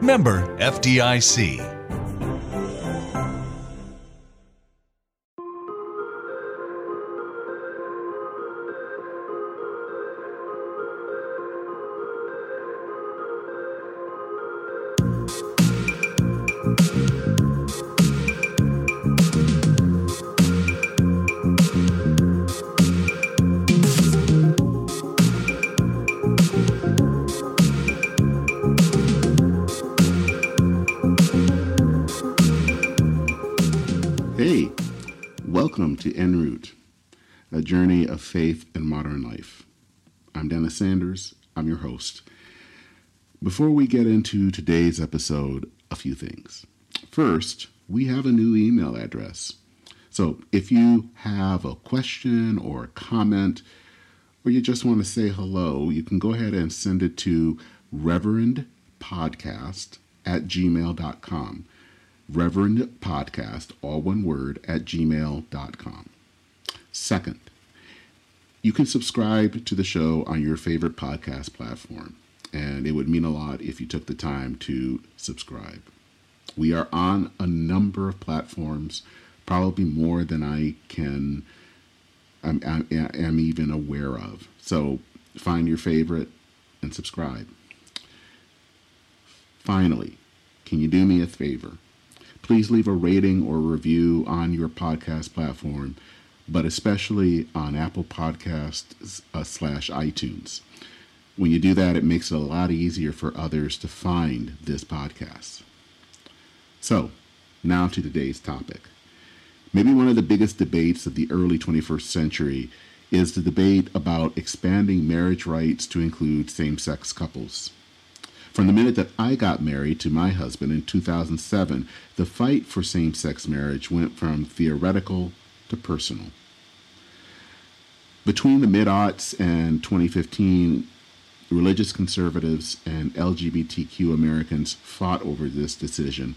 Member 0.00 0.46
FDIC. 0.58 1.67
I'm 40.68 40.72
Sanders, 40.72 41.34
I'm 41.56 41.66
your 41.66 41.78
host. 41.78 42.20
Before 43.42 43.70
we 43.70 43.86
get 43.86 44.06
into 44.06 44.50
today's 44.50 45.00
episode, 45.00 45.70
a 45.90 45.96
few 45.96 46.14
things. 46.14 46.66
First, 47.10 47.68
we 47.88 48.08
have 48.08 48.26
a 48.26 48.32
new 48.32 48.54
email 48.54 48.94
address. 48.94 49.54
So 50.10 50.40
if 50.52 50.70
you 50.70 51.08
have 51.14 51.64
a 51.64 51.74
question 51.74 52.58
or 52.58 52.84
a 52.84 52.88
comment, 52.88 53.62
or 54.44 54.50
you 54.50 54.60
just 54.60 54.84
want 54.84 54.98
to 54.98 55.06
say 55.06 55.28
hello, 55.28 55.88
you 55.88 56.02
can 56.02 56.18
go 56.18 56.34
ahead 56.34 56.52
and 56.52 56.70
send 56.70 57.02
it 57.02 57.16
to 57.16 57.56
reverendpodcast 57.96 59.96
at 60.26 60.48
gmail.com. 60.48 61.64
Reverend 62.30 63.00
Podcast, 63.00 63.72
all 63.80 64.02
one 64.02 64.22
word, 64.22 64.62
at 64.68 64.84
gmail.com. 64.84 66.10
Second, 66.92 67.40
you 68.68 68.72
can 68.74 68.84
subscribe 68.84 69.64
to 69.64 69.74
the 69.74 69.82
show 69.82 70.24
on 70.26 70.42
your 70.42 70.58
favorite 70.58 70.94
podcast 70.94 71.54
platform, 71.54 72.14
and 72.52 72.86
it 72.86 72.92
would 72.92 73.08
mean 73.08 73.24
a 73.24 73.30
lot 73.30 73.62
if 73.62 73.80
you 73.80 73.86
took 73.86 74.04
the 74.04 74.12
time 74.12 74.56
to 74.56 75.02
subscribe. 75.16 75.80
We 76.54 76.74
are 76.74 76.86
on 76.92 77.30
a 77.40 77.46
number 77.46 78.10
of 78.10 78.20
platforms, 78.20 79.00
probably 79.46 79.84
more 79.84 80.22
than 80.22 80.42
I 80.42 80.74
can, 80.88 81.46
am, 82.44 82.60
am, 82.62 82.86
am 82.90 83.40
even 83.40 83.70
aware 83.70 84.16
of. 84.16 84.48
So 84.60 84.98
find 85.34 85.66
your 85.66 85.78
favorite 85.78 86.28
and 86.82 86.92
subscribe. 86.92 87.48
Finally, 89.60 90.18
can 90.66 90.78
you 90.78 90.88
do 90.88 91.06
me 91.06 91.22
a 91.22 91.26
favor? 91.26 91.78
please 92.48 92.70
leave 92.70 92.88
a 92.88 92.92
rating 92.92 93.46
or 93.46 93.58
review 93.58 94.24
on 94.26 94.54
your 94.54 94.70
podcast 94.70 95.34
platform, 95.34 95.94
but 96.48 96.64
especially 96.64 97.46
on 97.54 97.76
Apple 97.76 98.04
Podcasts 98.04 99.22
uh, 99.34 99.44
slash 99.44 99.90
iTunes. 99.90 100.60
When 101.36 101.50
you 101.50 101.58
do 101.58 101.74
that, 101.74 101.96
it 101.96 102.04
makes 102.04 102.30
it 102.30 102.34
a 102.34 102.38
lot 102.38 102.70
easier 102.70 103.12
for 103.12 103.36
others 103.36 103.76
to 103.78 103.88
find 103.88 104.56
this 104.60 104.82
podcast. 104.82 105.62
So, 106.80 107.10
now 107.62 107.88
to 107.88 108.02
today's 108.02 108.40
topic. 108.40 108.82
Maybe 109.72 109.92
one 109.92 110.08
of 110.08 110.16
the 110.16 110.22
biggest 110.22 110.58
debates 110.58 111.06
of 111.06 111.14
the 111.14 111.28
early 111.30 111.58
21st 111.58 112.02
century 112.02 112.70
is 113.10 113.34
the 113.34 113.42
debate 113.42 113.88
about 113.94 114.36
expanding 114.36 115.06
marriage 115.06 115.46
rights 115.46 115.86
to 115.88 116.00
include 116.00 116.50
same 116.50 116.78
sex 116.78 117.12
couples. 117.12 117.70
From 118.52 118.66
the 118.66 118.72
minute 118.72 118.96
that 118.96 119.10
I 119.18 119.34
got 119.34 119.62
married 119.62 120.00
to 120.00 120.10
my 120.10 120.30
husband 120.30 120.72
in 120.72 120.82
2007, 120.82 121.88
the 122.16 122.26
fight 122.26 122.66
for 122.66 122.82
same 122.82 123.14
sex 123.14 123.46
marriage 123.46 123.90
went 123.90 124.16
from 124.16 124.44
theoretical 124.44 125.32
to 125.68 125.76
personal. 125.76 126.26
Between 128.24 128.60
the 128.60 128.66
mid 128.66 128.88
aughts 128.88 129.38
and 129.40 129.82
2015, 129.82 130.86
religious 131.50 131.92
conservatives 131.92 132.78
and 132.84 133.14
LGBTQ 133.14 134.12
Americans 134.12 134.74
fought 134.74 135.22
over 135.22 135.48
this 135.48 135.74
decision, 135.74 136.34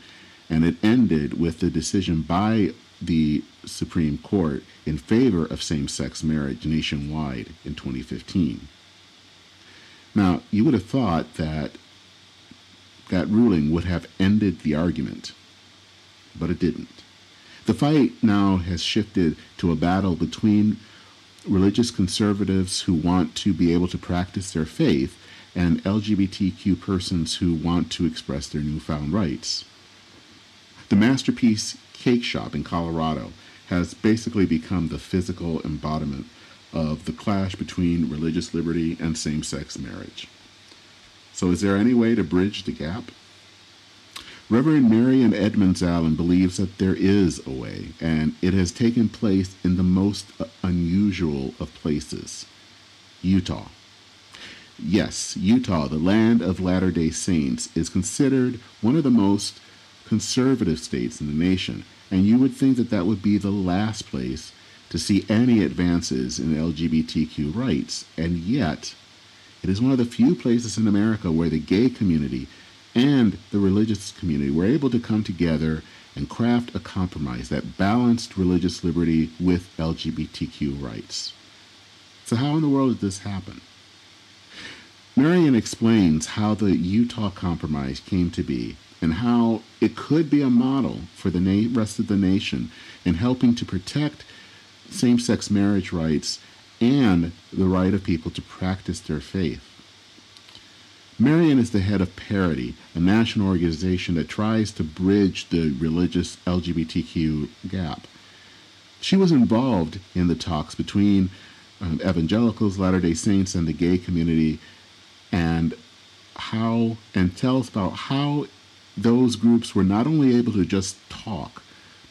and 0.49 0.63
it 0.63 0.75
ended 0.83 1.39
with 1.39 1.59
the 1.59 1.69
decision 1.69 2.21
by 2.21 2.73
the 3.01 3.43
Supreme 3.65 4.17
Court 4.19 4.63
in 4.85 4.97
favor 4.97 5.45
of 5.45 5.63
same 5.63 5.87
sex 5.87 6.23
marriage 6.23 6.65
nationwide 6.65 7.49
in 7.65 7.75
2015. 7.75 8.67
Now, 10.13 10.41
you 10.51 10.63
would 10.65 10.73
have 10.73 10.85
thought 10.85 11.35
that 11.35 11.71
that 13.09 13.27
ruling 13.27 13.71
would 13.71 13.83
have 13.85 14.07
ended 14.19 14.61
the 14.61 14.75
argument, 14.75 15.33
but 16.37 16.49
it 16.49 16.59
didn't. 16.59 17.03
The 17.65 17.73
fight 17.75 18.13
now 18.23 18.57
has 18.57 18.81
shifted 18.81 19.37
to 19.57 19.71
a 19.71 19.75
battle 19.75 20.15
between 20.15 20.77
religious 21.47 21.91
conservatives 21.91 22.81
who 22.81 22.93
want 22.93 23.35
to 23.35 23.53
be 23.53 23.73
able 23.73 23.87
to 23.89 23.97
practice 23.97 24.51
their 24.51 24.65
faith 24.65 25.17
and 25.55 25.83
LGBTQ 25.83 26.79
persons 26.79 27.37
who 27.37 27.53
want 27.53 27.91
to 27.91 28.05
express 28.05 28.47
their 28.47 28.61
newfound 28.61 29.13
rights. 29.13 29.65
The 30.89 30.95
Masterpiece 30.95 31.77
Cake 31.93 32.23
Shop 32.23 32.55
in 32.55 32.63
Colorado 32.63 33.31
has 33.67 33.93
basically 33.93 34.45
become 34.45 34.87
the 34.87 34.99
physical 34.99 35.61
embodiment 35.61 36.25
of 36.73 37.05
the 37.05 37.13
clash 37.13 37.55
between 37.55 38.09
religious 38.09 38.53
liberty 38.53 38.97
and 38.99 39.17
same 39.17 39.43
sex 39.43 39.77
marriage. 39.77 40.27
So, 41.33 41.51
is 41.51 41.61
there 41.61 41.77
any 41.77 41.93
way 41.93 42.15
to 42.15 42.23
bridge 42.23 42.63
the 42.63 42.71
gap? 42.71 43.11
Reverend 44.51 44.89
Marian 44.89 45.33
Edmonds 45.33 45.81
Allen 45.81 46.15
believes 46.15 46.57
that 46.57 46.77
there 46.77 46.93
is 46.93 47.39
a 47.47 47.49
way, 47.49 47.93
and 48.01 48.35
it 48.41 48.53
has 48.53 48.73
taken 48.73 49.07
place 49.07 49.55
in 49.63 49.77
the 49.77 49.81
most 49.81 50.25
unusual 50.61 51.53
of 51.57 51.73
places 51.75 52.45
Utah. 53.21 53.69
Yes, 54.77 55.37
Utah, 55.37 55.87
the 55.87 55.95
land 55.95 56.41
of 56.41 56.59
Latter 56.59 56.91
day 56.91 57.11
Saints, 57.11 57.69
is 57.77 57.87
considered 57.87 58.59
one 58.81 58.97
of 58.97 59.03
the 59.03 59.09
most 59.09 59.61
conservative 60.05 60.79
states 60.79 61.21
in 61.21 61.27
the 61.27 61.45
nation, 61.45 61.85
and 62.11 62.25
you 62.25 62.37
would 62.37 62.53
think 62.53 62.75
that 62.75 62.89
that 62.89 63.05
would 63.05 63.21
be 63.21 63.37
the 63.37 63.51
last 63.51 64.07
place 64.07 64.51
to 64.89 64.99
see 64.99 65.25
any 65.29 65.63
advances 65.63 66.39
in 66.39 66.53
LGBTQ 66.53 67.55
rights, 67.55 68.03
and 68.17 68.39
yet 68.39 68.95
it 69.63 69.69
is 69.69 69.81
one 69.81 69.93
of 69.93 69.97
the 69.97 70.03
few 70.03 70.35
places 70.35 70.77
in 70.77 70.89
America 70.89 71.31
where 71.31 71.47
the 71.47 71.57
gay 71.57 71.89
community 71.89 72.49
and 72.93 73.37
the 73.51 73.59
religious 73.59 74.11
community 74.11 74.51
were 74.51 74.65
able 74.65 74.89
to 74.89 74.99
come 74.99 75.23
together 75.23 75.83
and 76.15 76.29
craft 76.29 76.75
a 76.75 76.79
compromise 76.79 77.49
that 77.49 77.77
balanced 77.77 78.37
religious 78.37 78.83
liberty 78.83 79.29
with 79.39 79.69
LGBTQ 79.77 80.81
rights. 80.81 81.33
So, 82.25 82.35
how 82.35 82.55
in 82.55 82.61
the 82.61 82.69
world 82.69 82.91
did 82.91 83.01
this 83.01 83.19
happen? 83.19 83.61
Marian 85.15 85.55
explains 85.55 86.27
how 86.27 86.53
the 86.53 86.75
Utah 86.75 87.29
Compromise 87.29 87.99
came 87.99 88.31
to 88.31 88.43
be 88.43 88.77
and 89.01 89.15
how 89.15 89.61
it 89.81 89.95
could 89.95 90.29
be 90.29 90.41
a 90.41 90.49
model 90.49 91.01
for 91.15 91.29
the 91.29 91.39
na- 91.39 91.67
rest 91.73 91.99
of 91.99 92.07
the 92.07 92.15
nation 92.15 92.71
in 93.03 93.15
helping 93.15 93.53
to 93.55 93.65
protect 93.65 94.23
same 94.89 95.19
sex 95.19 95.49
marriage 95.49 95.91
rights 95.91 96.39
and 96.79 97.31
the 97.51 97.65
right 97.65 97.93
of 97.93 98.03
people 98.03 98.31
to 98.31 98.41
practice 98.41 98.99
their 98.99 99.19
faith. 99.19 99.70
Marian 101.21 101.59
is 101.59 101.69
the 101.69 101.81
head 101.81 102.01
of 102.01 102.15
Parity, 102.15 102.73
a 102.95 102.99
national 102.99 103.47
organization 103.47 104.15
that 104.15 104.27
tries 104.27 104.71
to 104.71 104.83
bridge 104.83 105.49
the 105.49 105.69
religious 105.73 106.37
LGBTQ 106.47 107.47
gap. 107.67 108.07
She 109.01 109.15
was 109.15 109.31
involved 109.31 109.99
in 110.15 110.29
the 110.29 110.35
talks 110.35 110.73
between 110.73 111.29
um, 111.79 112.01
evangelicals, 112.03 112.79
Latter 112.79 112.99
day 112.99 113.13
Saints, 113.13 113.53
and 113.53 113.67
the 113.67 113.73
gay 113.73 113.99
community, 113.99 114.57
and 115.31 115.75
how, 116.37 116.97
and 117.13 117.37
tell 117.37 117.59
us 117.59 117.69
about 117.69 117.93
how 118.09 118.47
those 118.97 119.35
groups 119.35 119.75
were 119.75 119.83
not 119.83 120.07
only 120.07 120.35
able 120.35 120.53
to 120.53 120.65
just 120.65 120.97
talk, 121.07 121.61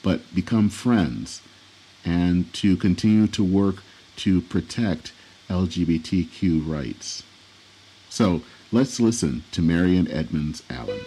but 0.04 0.32
become 0.32 0.68
friends 0.68 1.42
and 2.04 2.54
to 2.54 2.76
continue 2.76 3.26
to 3.26 3.42
work 3.42 3.82
to 4.18 4.40
protect 4.40 5.10
LGBTQ 5.48 6.64
rights. 6.64 7.24
So 8.08 8.42
Let's 8.72 9.00
listen 9.00 9.42
to 9.50 9.62
Marian 9.62 10.08
Edmonds 10.12 10.62
Allen. 10.70 11.00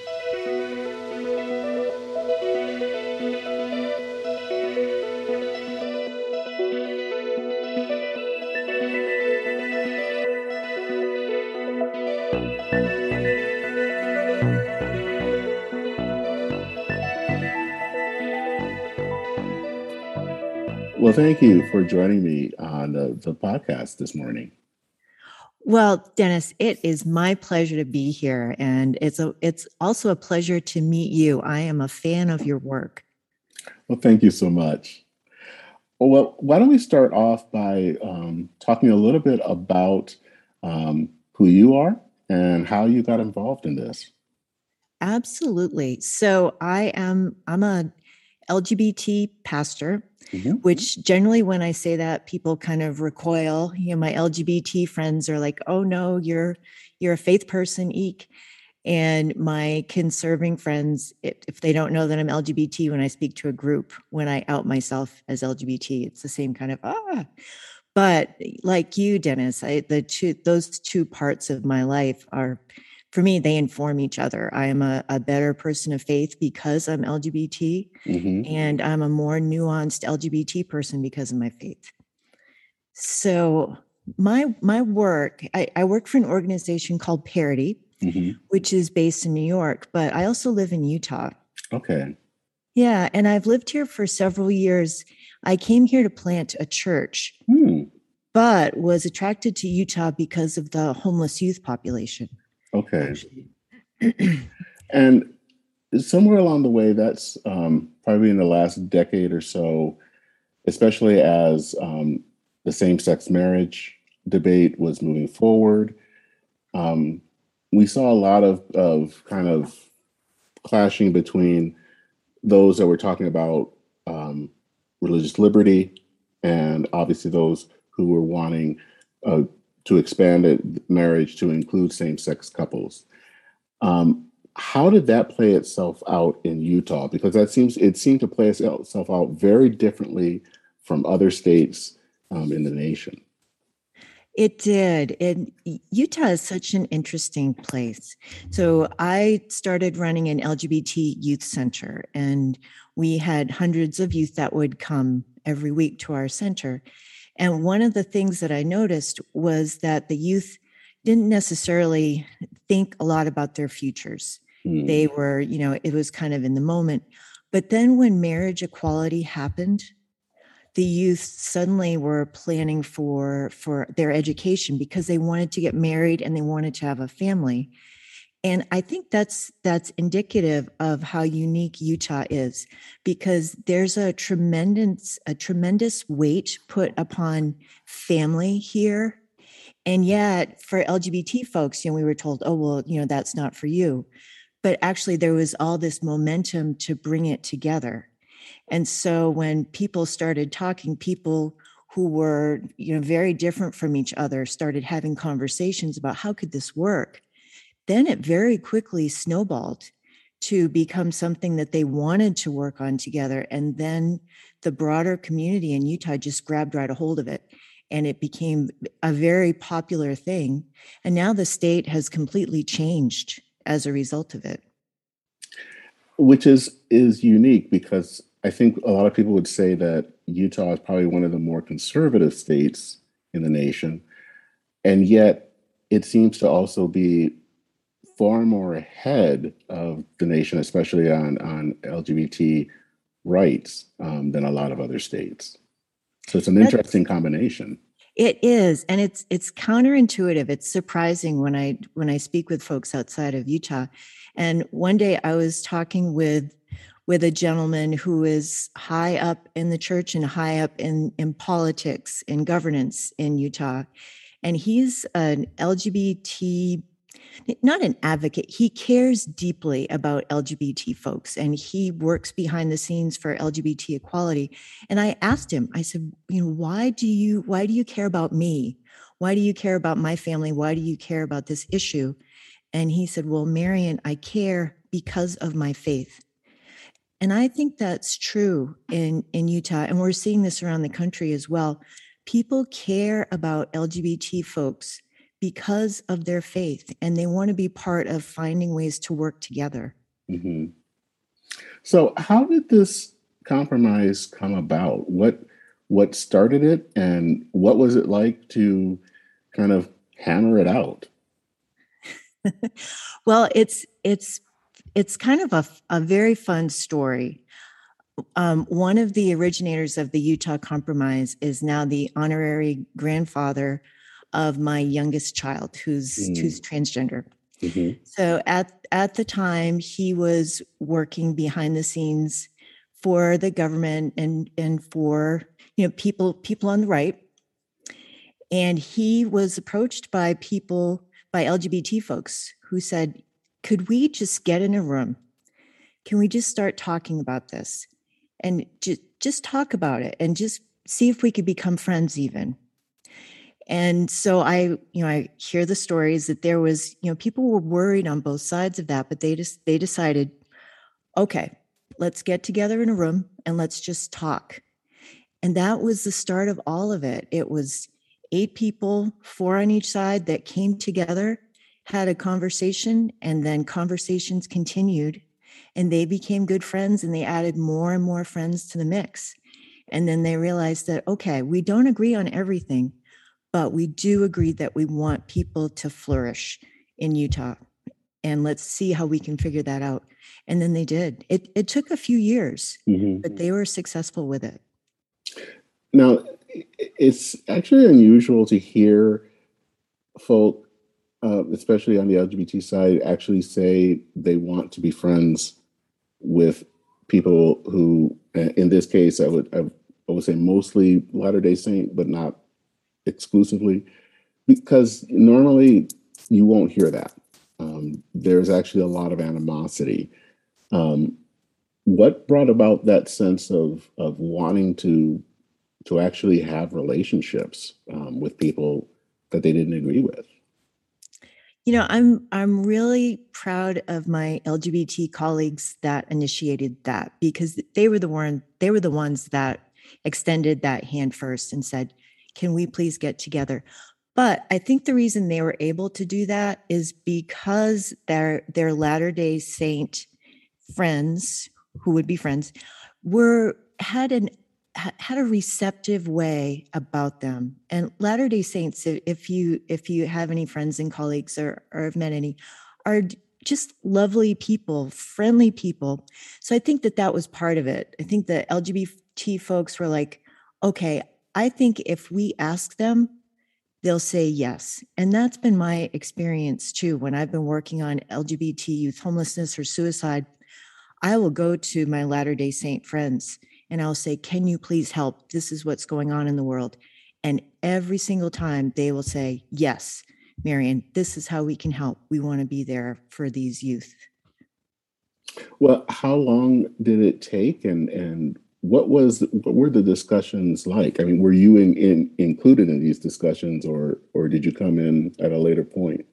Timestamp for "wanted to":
175.20-175.62, 176.42-176.86, 211.84-212.52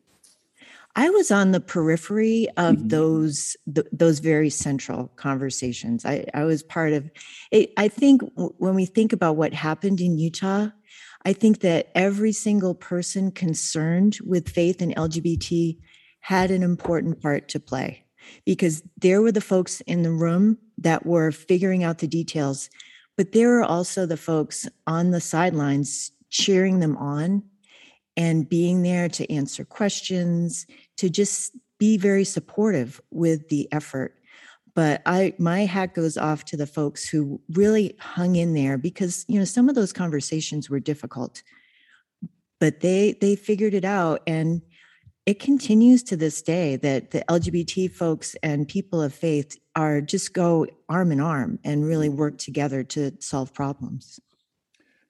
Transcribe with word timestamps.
I 0.96 1.10
was 1.10 1.30
on 1.30 1.52
the 1.52 1.60
periphery 1.60 2.48
of 2.56 2.74
mm-hmm. 2.74 2.88
those 2.88 3.56
th- 3.72 3.86
those 3.92 4.18
very 4.18 4.50
central 4.50 5.12
conversations. 5.14 6.04
I, 6.04 6.24
I 6.34 6.42
was 6.42 6.64
part 6.64 6.92
of 6.92 7.08
it. 7.52 7.72
I 7.76 7.86
think 7.86 8.22
w- 8.34 8.54
when 8.58 8.74
we 8.74 8.84
think 8.84 9.12
about 9.12 9.36
what 9.36 9.54
happened 9.54 10.00
in 10.00 10.18
Utah, 10.18 10.70
I 11.24 11.32
think 11.32 11.60
that 11.60 11.92
every 11.94 12.32
single 12.32 12.74
person 12.74 13.30
concerned 13.30 14.18
with 14.24 14.48
faith 14.48 14.82
and 14.82 14.94
LGBT 14.96 15.78
had 16.18 16.50
an 16.50 16.64
important 16.64 17.22
part 17.22 17.48
to 17.50 17.60
play 17.60 18.06
because 18.44 18.82
there 19.00 19.22
were 19.22 19.32
the 19.32 19.40
folks 19.40 19.80
in 19.82 20.02
the 20.02 20.12
room 20.12 20.58
that 20.78 21.04
were 21.06 21.32
figuring 21.32 21.84
out 21.84 21.98
the 21.98 22.06
details, 22.06 22.70
but 23.16 23.32
there 23.32 23.48
were 23.48 23.64
also 23.64 24.06
the 24.06 24.16
folks 24.16 24.68
on 24.86 25.10
the 25.10 25.20
sidelines 25.20 26.12
cheering 26.30 26.80
them 26.80 26.96
on 26.96 27.42
and 28.16 28.48
being 28.48 28.82
there 28.82 29.08
to 29.08 29.30
answer 29.32 29.64
questions, 29.64 30.66
to 30.96 31.08
just 31.08 31.56
be 31.78 31.96
very 31.96 32.24
supportive 32.24 33.00
with 33.10 33.48
the 33.48 33.70
effort. 33.72 34.16
But 34.74 35.02
I 35.06 35.34
my 35.38 35.60
hat 35.64 35.94
goes 35.94 36.16
off 36.16 36.44
to 36.46 36.56
the 36.56 36.66
folks 36.66 37.08
who 37.08 37.40
really 37.50 37.96
hung 37.98 38.36
in 38.36 38.54
there 38.54 38.78
because 38.78 39.24
you 39.28 39.38
know 39.38 39.44
some 39.44 39.68
of 39.68 39.74
those 39.74 39.92
conversations 39.92 40.70
were 40.70 40.80
difficult. 40.80 41.42
But 42.60 42.80
they 42.80 43.16
they 43.20 43.36
figured 43.36 43.74
it 43.74 43.84
out 43.84 44.22
and 44.26 44.62
it 45.26 45.38
continues 45.38 46.02
to 46.04 46.16
this 46.16 46.42
day 46.42 46.76
that 46.76 47.10
the 47.10 47.22
LGBT 47.28 47.90
folks 47.92 48.34
and 48.42 48.66
people 48.66 49.02
of 49.02 49.14
faith 49.14 49.58
are 49.76 50.00
just 50.00 50.32
go 50.32 50.66
arm 50.88 51.12
in 51.12 51.20
arm 51.20 51.58
and 51.64 51.84
really 51.84 52.08
work 52.08 52.38
together 52.38 52.82
to 52.84 53.12
solve 53.20 53.52
problems. 53.52 54.18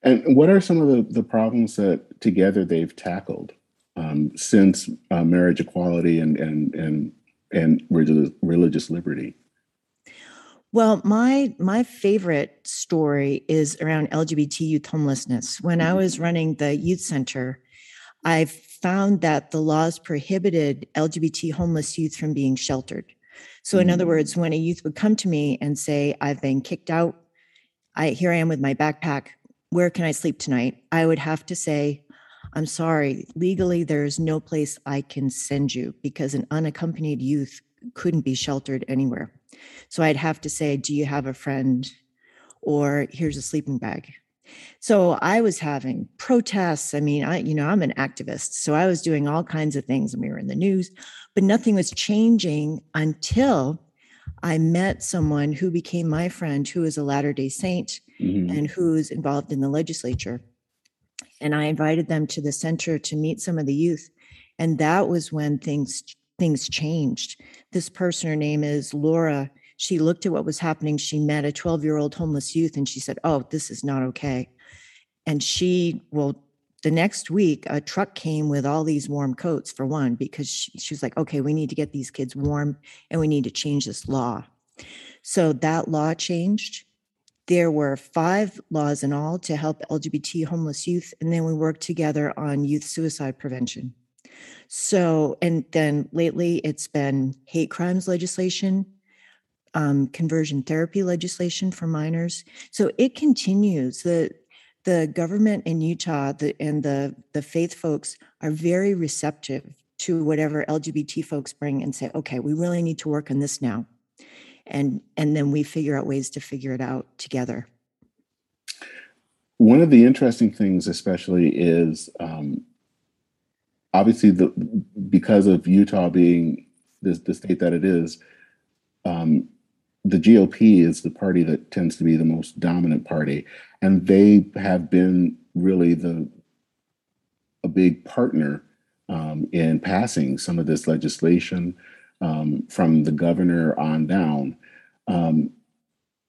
And 0.02 0.37
what 0.37 0.49
are 0.49 0.61
some 0.61 0.81
of 0.81 0.88
the, 0.88 1.02
the 1.11 1.23
problems 1.23 1.76
that 1.76 2.21
together 2.21 2.64
they've 2.64 2.95
tackled 2.95 3.52
um, 3.97 4.33
since 4.37 4.88
uh, 5.11 5.25
marriage 5.25 5.61
equality 5.61 6.19
and 6.21 6.38
and 6.38 6.75
and 6.75 7.12
and 7.52 7.83
religious, 7.90 8.31
religious 8.43 8.90
liberty? 8.90 9.35
Well, 10.73 11.02
my 11.05 11.55
my 11.59 11.83
favorite 11.83 12.61
story 12.64 13.45
is 13.49 13.76
around 13.81 14.11
LGBT 14.11 14.61
youth 14.61 14.87
homelessness. 14.87 15.61
When 15.61 15.81
I 15.81 15.93
was 15.95 16.19
running 16.19 16.55
the 16.55 16.76
youth 16.76 17.00
center, 17.00 17.61
I 18.25 18.45
found 18.45 19.21
that 19.23 19.50
the 19.50 19.61
laws 19.61 19.99
prohibited 19.99 20.87
LGBT 20.95 21.53
homeless 21.53 21.99
youth 21.99 22.17
from 22.17 22.35
being 22.35 22.57
sheltered. 22.57 23.07
So, 23.62 23.79
in 23.79 23.91
other 23.91 24.05
mm. 24.05 24.09
words, 24.09 24.37
when 24.37 24.53
a 24.53 24.57
youth 24.57 24.83
would 24.85 24.95
come 24.95 25.17
to 25.17 25.29
me 25.29 25.59
and 25.61 25.79
say, 25.79 26.15
"I've 26.21 26.41
been 26.43 26.61
kicked 26.61 26.91
out," 26.91 27.17
I 27.95 28.11
here 28.11 28.33
I 28.33 28.37
am 28.37 28.49
with 28.49 28.61
my 28.61 28.75
backpack 28.75 29.29
where 29.71 29.91
can 29.91 30.05
I 30.05 30.11
sleep 30.11 30.39
tonight? 30.39 30.83
I 30.93 31.07
would 31.07 31.21
have 31.21 31.47
to 31.47 31.57
say, 31.57 32.03
I'm 32.53 32.67
sorry, 32.67 33.27
legally, 33.37 33.85
there's 33.85 34.19
no 34.19 34.41
place 34.41 34.79
I 34.85 35.00
can 35.00 35.31
send 35.31 35.75
you 35.75 35.95
because 36.03 36.35
an 36.35 36.47
unaccompanied 36.50 37.23
youth 37.23 37.61
couldn't 37.95 38.23
be 38.23 38.35
sheltered 38.35 38.85
anywhere. 38.89 39.33
So 39.89 40.03
I'd 40.03 40.17
have 40.17 40.41
to 40.43 40.50
say, 40.50 40.77
Do 40.77 40.95
you 40.95 41.07
have 41.07 41.27
a 41.27 41.35
friend? 41.35 41.91
Or 42.62 43.07
here's 43.11 43.37
a 43.37 43.43
sleeping 43.43 43.79
bag. 43.79 44.12
So 44.80 45.19
I 45.21 45.40
was 45.40 45.59
having 45.59 46.09
protests. 46.19 46.95
I 46.95 47.00
mean, 47.00 47.25
I, 47.25 47.38
you 47.38 47.54
know, 47.54 47.69
I'm 47.69 47.83
an 47.83 47.95
activist. 47.97 48.54
So 48.54 48.75
I 48.75 48.87
was 48.87 49.02
doing 49.02 49.28
all 49.28 49.45
kinds 49.45 49.76
of 49.76 49.85
things 49.85 50.14
and 50.14 50.23
we 50.23 50.30
were 50.30 50.38
in 50.38 50.47
the 50.47 50.54
news, 50.54 50.90
but 51.35 51.45
nothing 51.45 51.75
was 51.75 51.90
changing 51.90 52.80
until 52.95 53.83
I 54.42 54.59
met 54.59 55.02
someone 55.02 55.52
who 55.52 55.71
became 55.71 56.09
my 56.09 56.28
friend 56.28 56.66
who 56.66 56.85
is 56.85 56.97
a 56.97 57.04
Latter 57.04 57.33
day 57.33 57.49
Saint 57.49 58.00
mm-hmm. 58.21 58.50
and 58.57 58.69
who's 58.69 59.11
involved 59.11 59.52
in 59.52 59.61
the 59.61 59.69
legislature. 59.69 60.42
And 61.40 61.54
I 61.54 61.64
invited 61.64 62.09
them 62.09 62.26
to 62.28 62.40
the 62.40 62.52
center 62.52 62.99
to 62.99 63.16
meet 63.16 63.40
some 63.40 63.59
of 63.59 63.66
the 63.66 63.75
youth. 63.75 64.09
And 64.59 64.78
that 64.78 65.09
was 65.09 65.33
when 65.33 65.59
things 65.59 66.02
things 66.38 66.69
changed. 66.69 67.38
This 67.71 67.90
person, 67.90 68.30
her 68.30 68.37
name 68.37 68.64
is 68.64 68.95
Laura. 68.95 69.50
She 69.81 69.99
looked 69.99 70.27
at 70.27 70.33
what 70.33 70.45
was 70.45 70.59
happening. 70.59 70.99
She 70.99 71.19
met 71.19 71.47
a 71.47 71.53
12 71.53 71.85
year 71.85 71.97
old 71.97 72.15
homeless 72.15 72.55
youth 72.55 72.77
and 72.77 72.87
she 72.87 73.01
said, 73.01 73.19
Oh, 73.25 73.47
this 73.49 73.71
is 73.71 73.83
not 73.83 74.03
okay. 74.03 74.51
And 75.25 75.43
she, 75.43 76.03
well, 76.11 76.45
the 76.83 76.91
next 76.91 77.31
week, 77.31 77.65
a 77.67 77.81
truck 77.81 78.15
came 78.15 78.51
with 78.51 78.67
all 78.67 78.85
these 78.85 79.09
warm 79.09 79.35
coats 79.35 79.73
for 79.73 79.87
one, 79.87 80.17
because 80.17 80.51
she, 80.51 80.73
she 80.73 80.93
was 80.93 81.03
like, 81.03 81.17
okay, 81.17 81.41
we 81.41 81.55
need 81.55 81.71
to 81.71 81.75
get 81.75 81.93
these 81.93 82.11
kids 82.11 82.37
warm 82.37 82.77
and 83.11 83.19
we 83.19 83.27
need 83.27 83.45
to 83.45 83.51
change 83.51 83.87
this 83.87 84.07
law. 84.07 84.45
So 85.23 85.55
that 85.55 85.89
law 85.89 86.13
changed. 86.13 86.85
There 87.47 87.71
were 87.71 87.97
five 87.97 88.61
laws 88.69 89.03
in 89.03 89.15
all 89.15 89.39
to 89.39 89.57
help 89.57 89.81
LGBT 89.91 90.45
homeless 90.45 90.87
youth. 90.87 91.15
And 91.23 91.33
then 91.33 91.45
we 91.45 91.55
worked 91.55 91.81
together 91.81 92.39
on 92.39 92.67
youth 92.67 92.85
suicide 92.85 93.39
prevention. 93.39 93.95
So, 94.69 95.39
and 95.41 95.65
then 95.73 96.11
lately 96.13 96.59
it's 96.65 96.87
been 96.87 97.35
hate 97.47 97.71
crimes 97.71 98.07
legislation, 98.07 98.85
um, 99.75 100.09
conversion 100.09 100.62
therapy 100.62 101.03
legislation 101.03 101.71
for 101.71 101.87
minors. 101.87 102.45
So 102.71 102.91
it 102.99 103.15
continues. 103.15 104.03
The 104.03 104.31
the 104.85 105.07
government 105.07 105.65
in 105.67 105.81
Utah 105.81 106.33
the, 106.33 106.57
and 106.61 106.83
the, 106.83 107.15
the 107.33 107.43
faith 107.43 107.75
folks 107.75 108.17
are 108.41 108.50
very 108.50 108.95
receptive 108.95 109.75
to 109.99 110.25
whatever 110.25 110.65
LGBT 110.69 111.25
folks 111.25 111.53
bring 111.53 111.83
and 111.83 111.95
say, 111.95 112.11
okay, 112.15 112.41
we 112.41 112.55
really 112.55 112.83
need 112.83 112.99
to 113.00 113.09
work 113.09 113.31
on 113.31 113.39
this 113.39 113.61
now. 113.61 113.85
And, 114.67 115.03
and 115.17 115.37
then 115.37 115.50
we 115.50 115.62
figure 115.62 115.99
out 115.99 116.07
ways 116.07 116.31
to 116.31 116.41
figure 116.41 116.73
it 116.73 116.81
out 116.81 117.07
together. 117.19 117.67
One 119.59 119.83
of 119.83 119.91
the 119.91 120.07
interesting 120.07 120.50
things, 120.53 120.87
especially, 120.87 121.50
is 121.50 122.09
um, 122.19 122.62
obviously 123.93 124.31
the 124.31 124.49
because 125.11 125.47
of 125.47 125.67
Utah 125.67 126.09
being 126.09 126.67
the, 127.03 127.12
the 127.12 127.35
state 127.35 127.59
that 127.59 127.75
it 127.75 127.85
is, 127.85 128.19
um, 129.05 129.49
the 130.04 130.19
GOP 130.19 130.85
is 130.85 131.02
the 131.02 131.11
party 131.11 131.42
that 131.45 131.71
tends 131.71 131.97
to 131.97 132.04
be 132.04 132.16
the 132.16 132.25
most 132.25 132.59
dominant 132.59 133.04
party, 133.04 133.47
and 133.83 134.07
they 134.07 134.47
have 134.57 134.90
been 134.90 135.37
really 135.54 135.95
the 135.95 136.28
a 137.62 137.69
big 137.69 138.04
partner 138.04 138.62
um, 139.11 139.47
in 139.52 139.80
passing 139.80 140.38
some 140.38 140.59
of 140.59 140.66
this 140.66 140.87
legislation 140.87 141.76
um, 142.23 142.66
from 142.69 143.04
the 143.04 143.12
governor 143.12 143.78
on 143.78 144.07
down. 144.07 144.57
Um, 145.09 145.50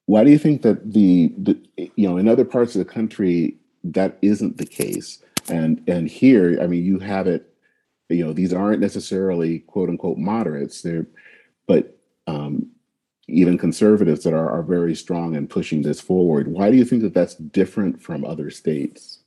why 0.06 0.24
do 0.24 0.30
you 0.30 0.38
think 0.38 0.62
that 0.62 0.92
the, 0.92 1.32
the 1.38 1.58
you 1.76 2.08
know 2.08 2.16
in 2.16 2.28
other 2.28 2.44
parts 2.44 2.74
of 2.74 2.80
the 2.80 2.92
country 2.92 3.56
that 3.84 4.18
isn't 4.20 4.58
the 4.58 4.66
case, 4.66 5.22
and 5.48 5.82
and 5.88 6.08
here 6.08 6.58
I 6.60 6.66
mean 6.66 6.84
you 6.84 6.98
have 6.98 7.26
it. 7.26 7.48
You 8.08 8.26
know 8.26 8.32
these 8.34 8.52
aren't 8.52 8.80
necessarily 8.80 9.60
quote 9.60 9.88
unquote 9.88 10.18
moderates. 10.18 10.82
They're 10.82 11.06
but 11.66 11.96
um, 12.26 12.70
even 13.28 13.58
conservatives 13.58 14.24
that 14.24 14.34
are, 14.34 14.50
are 14.50 14.62
very 14.62 14.94
strong 14.94 15.34
in 15.34 15.46
pushing 15.46 15.82
this 15.82 16.00
forward. 16.00 16.48
Why 16.48 16.70
do 16.70 16.76
you 16.76 16.84
think 16.84 17.02
that 17.02 17.14
that's 17.14 17.34
different 17.36 18.02
from 18.02 18.24
other 18.24 18.50
states? 18.50 19.20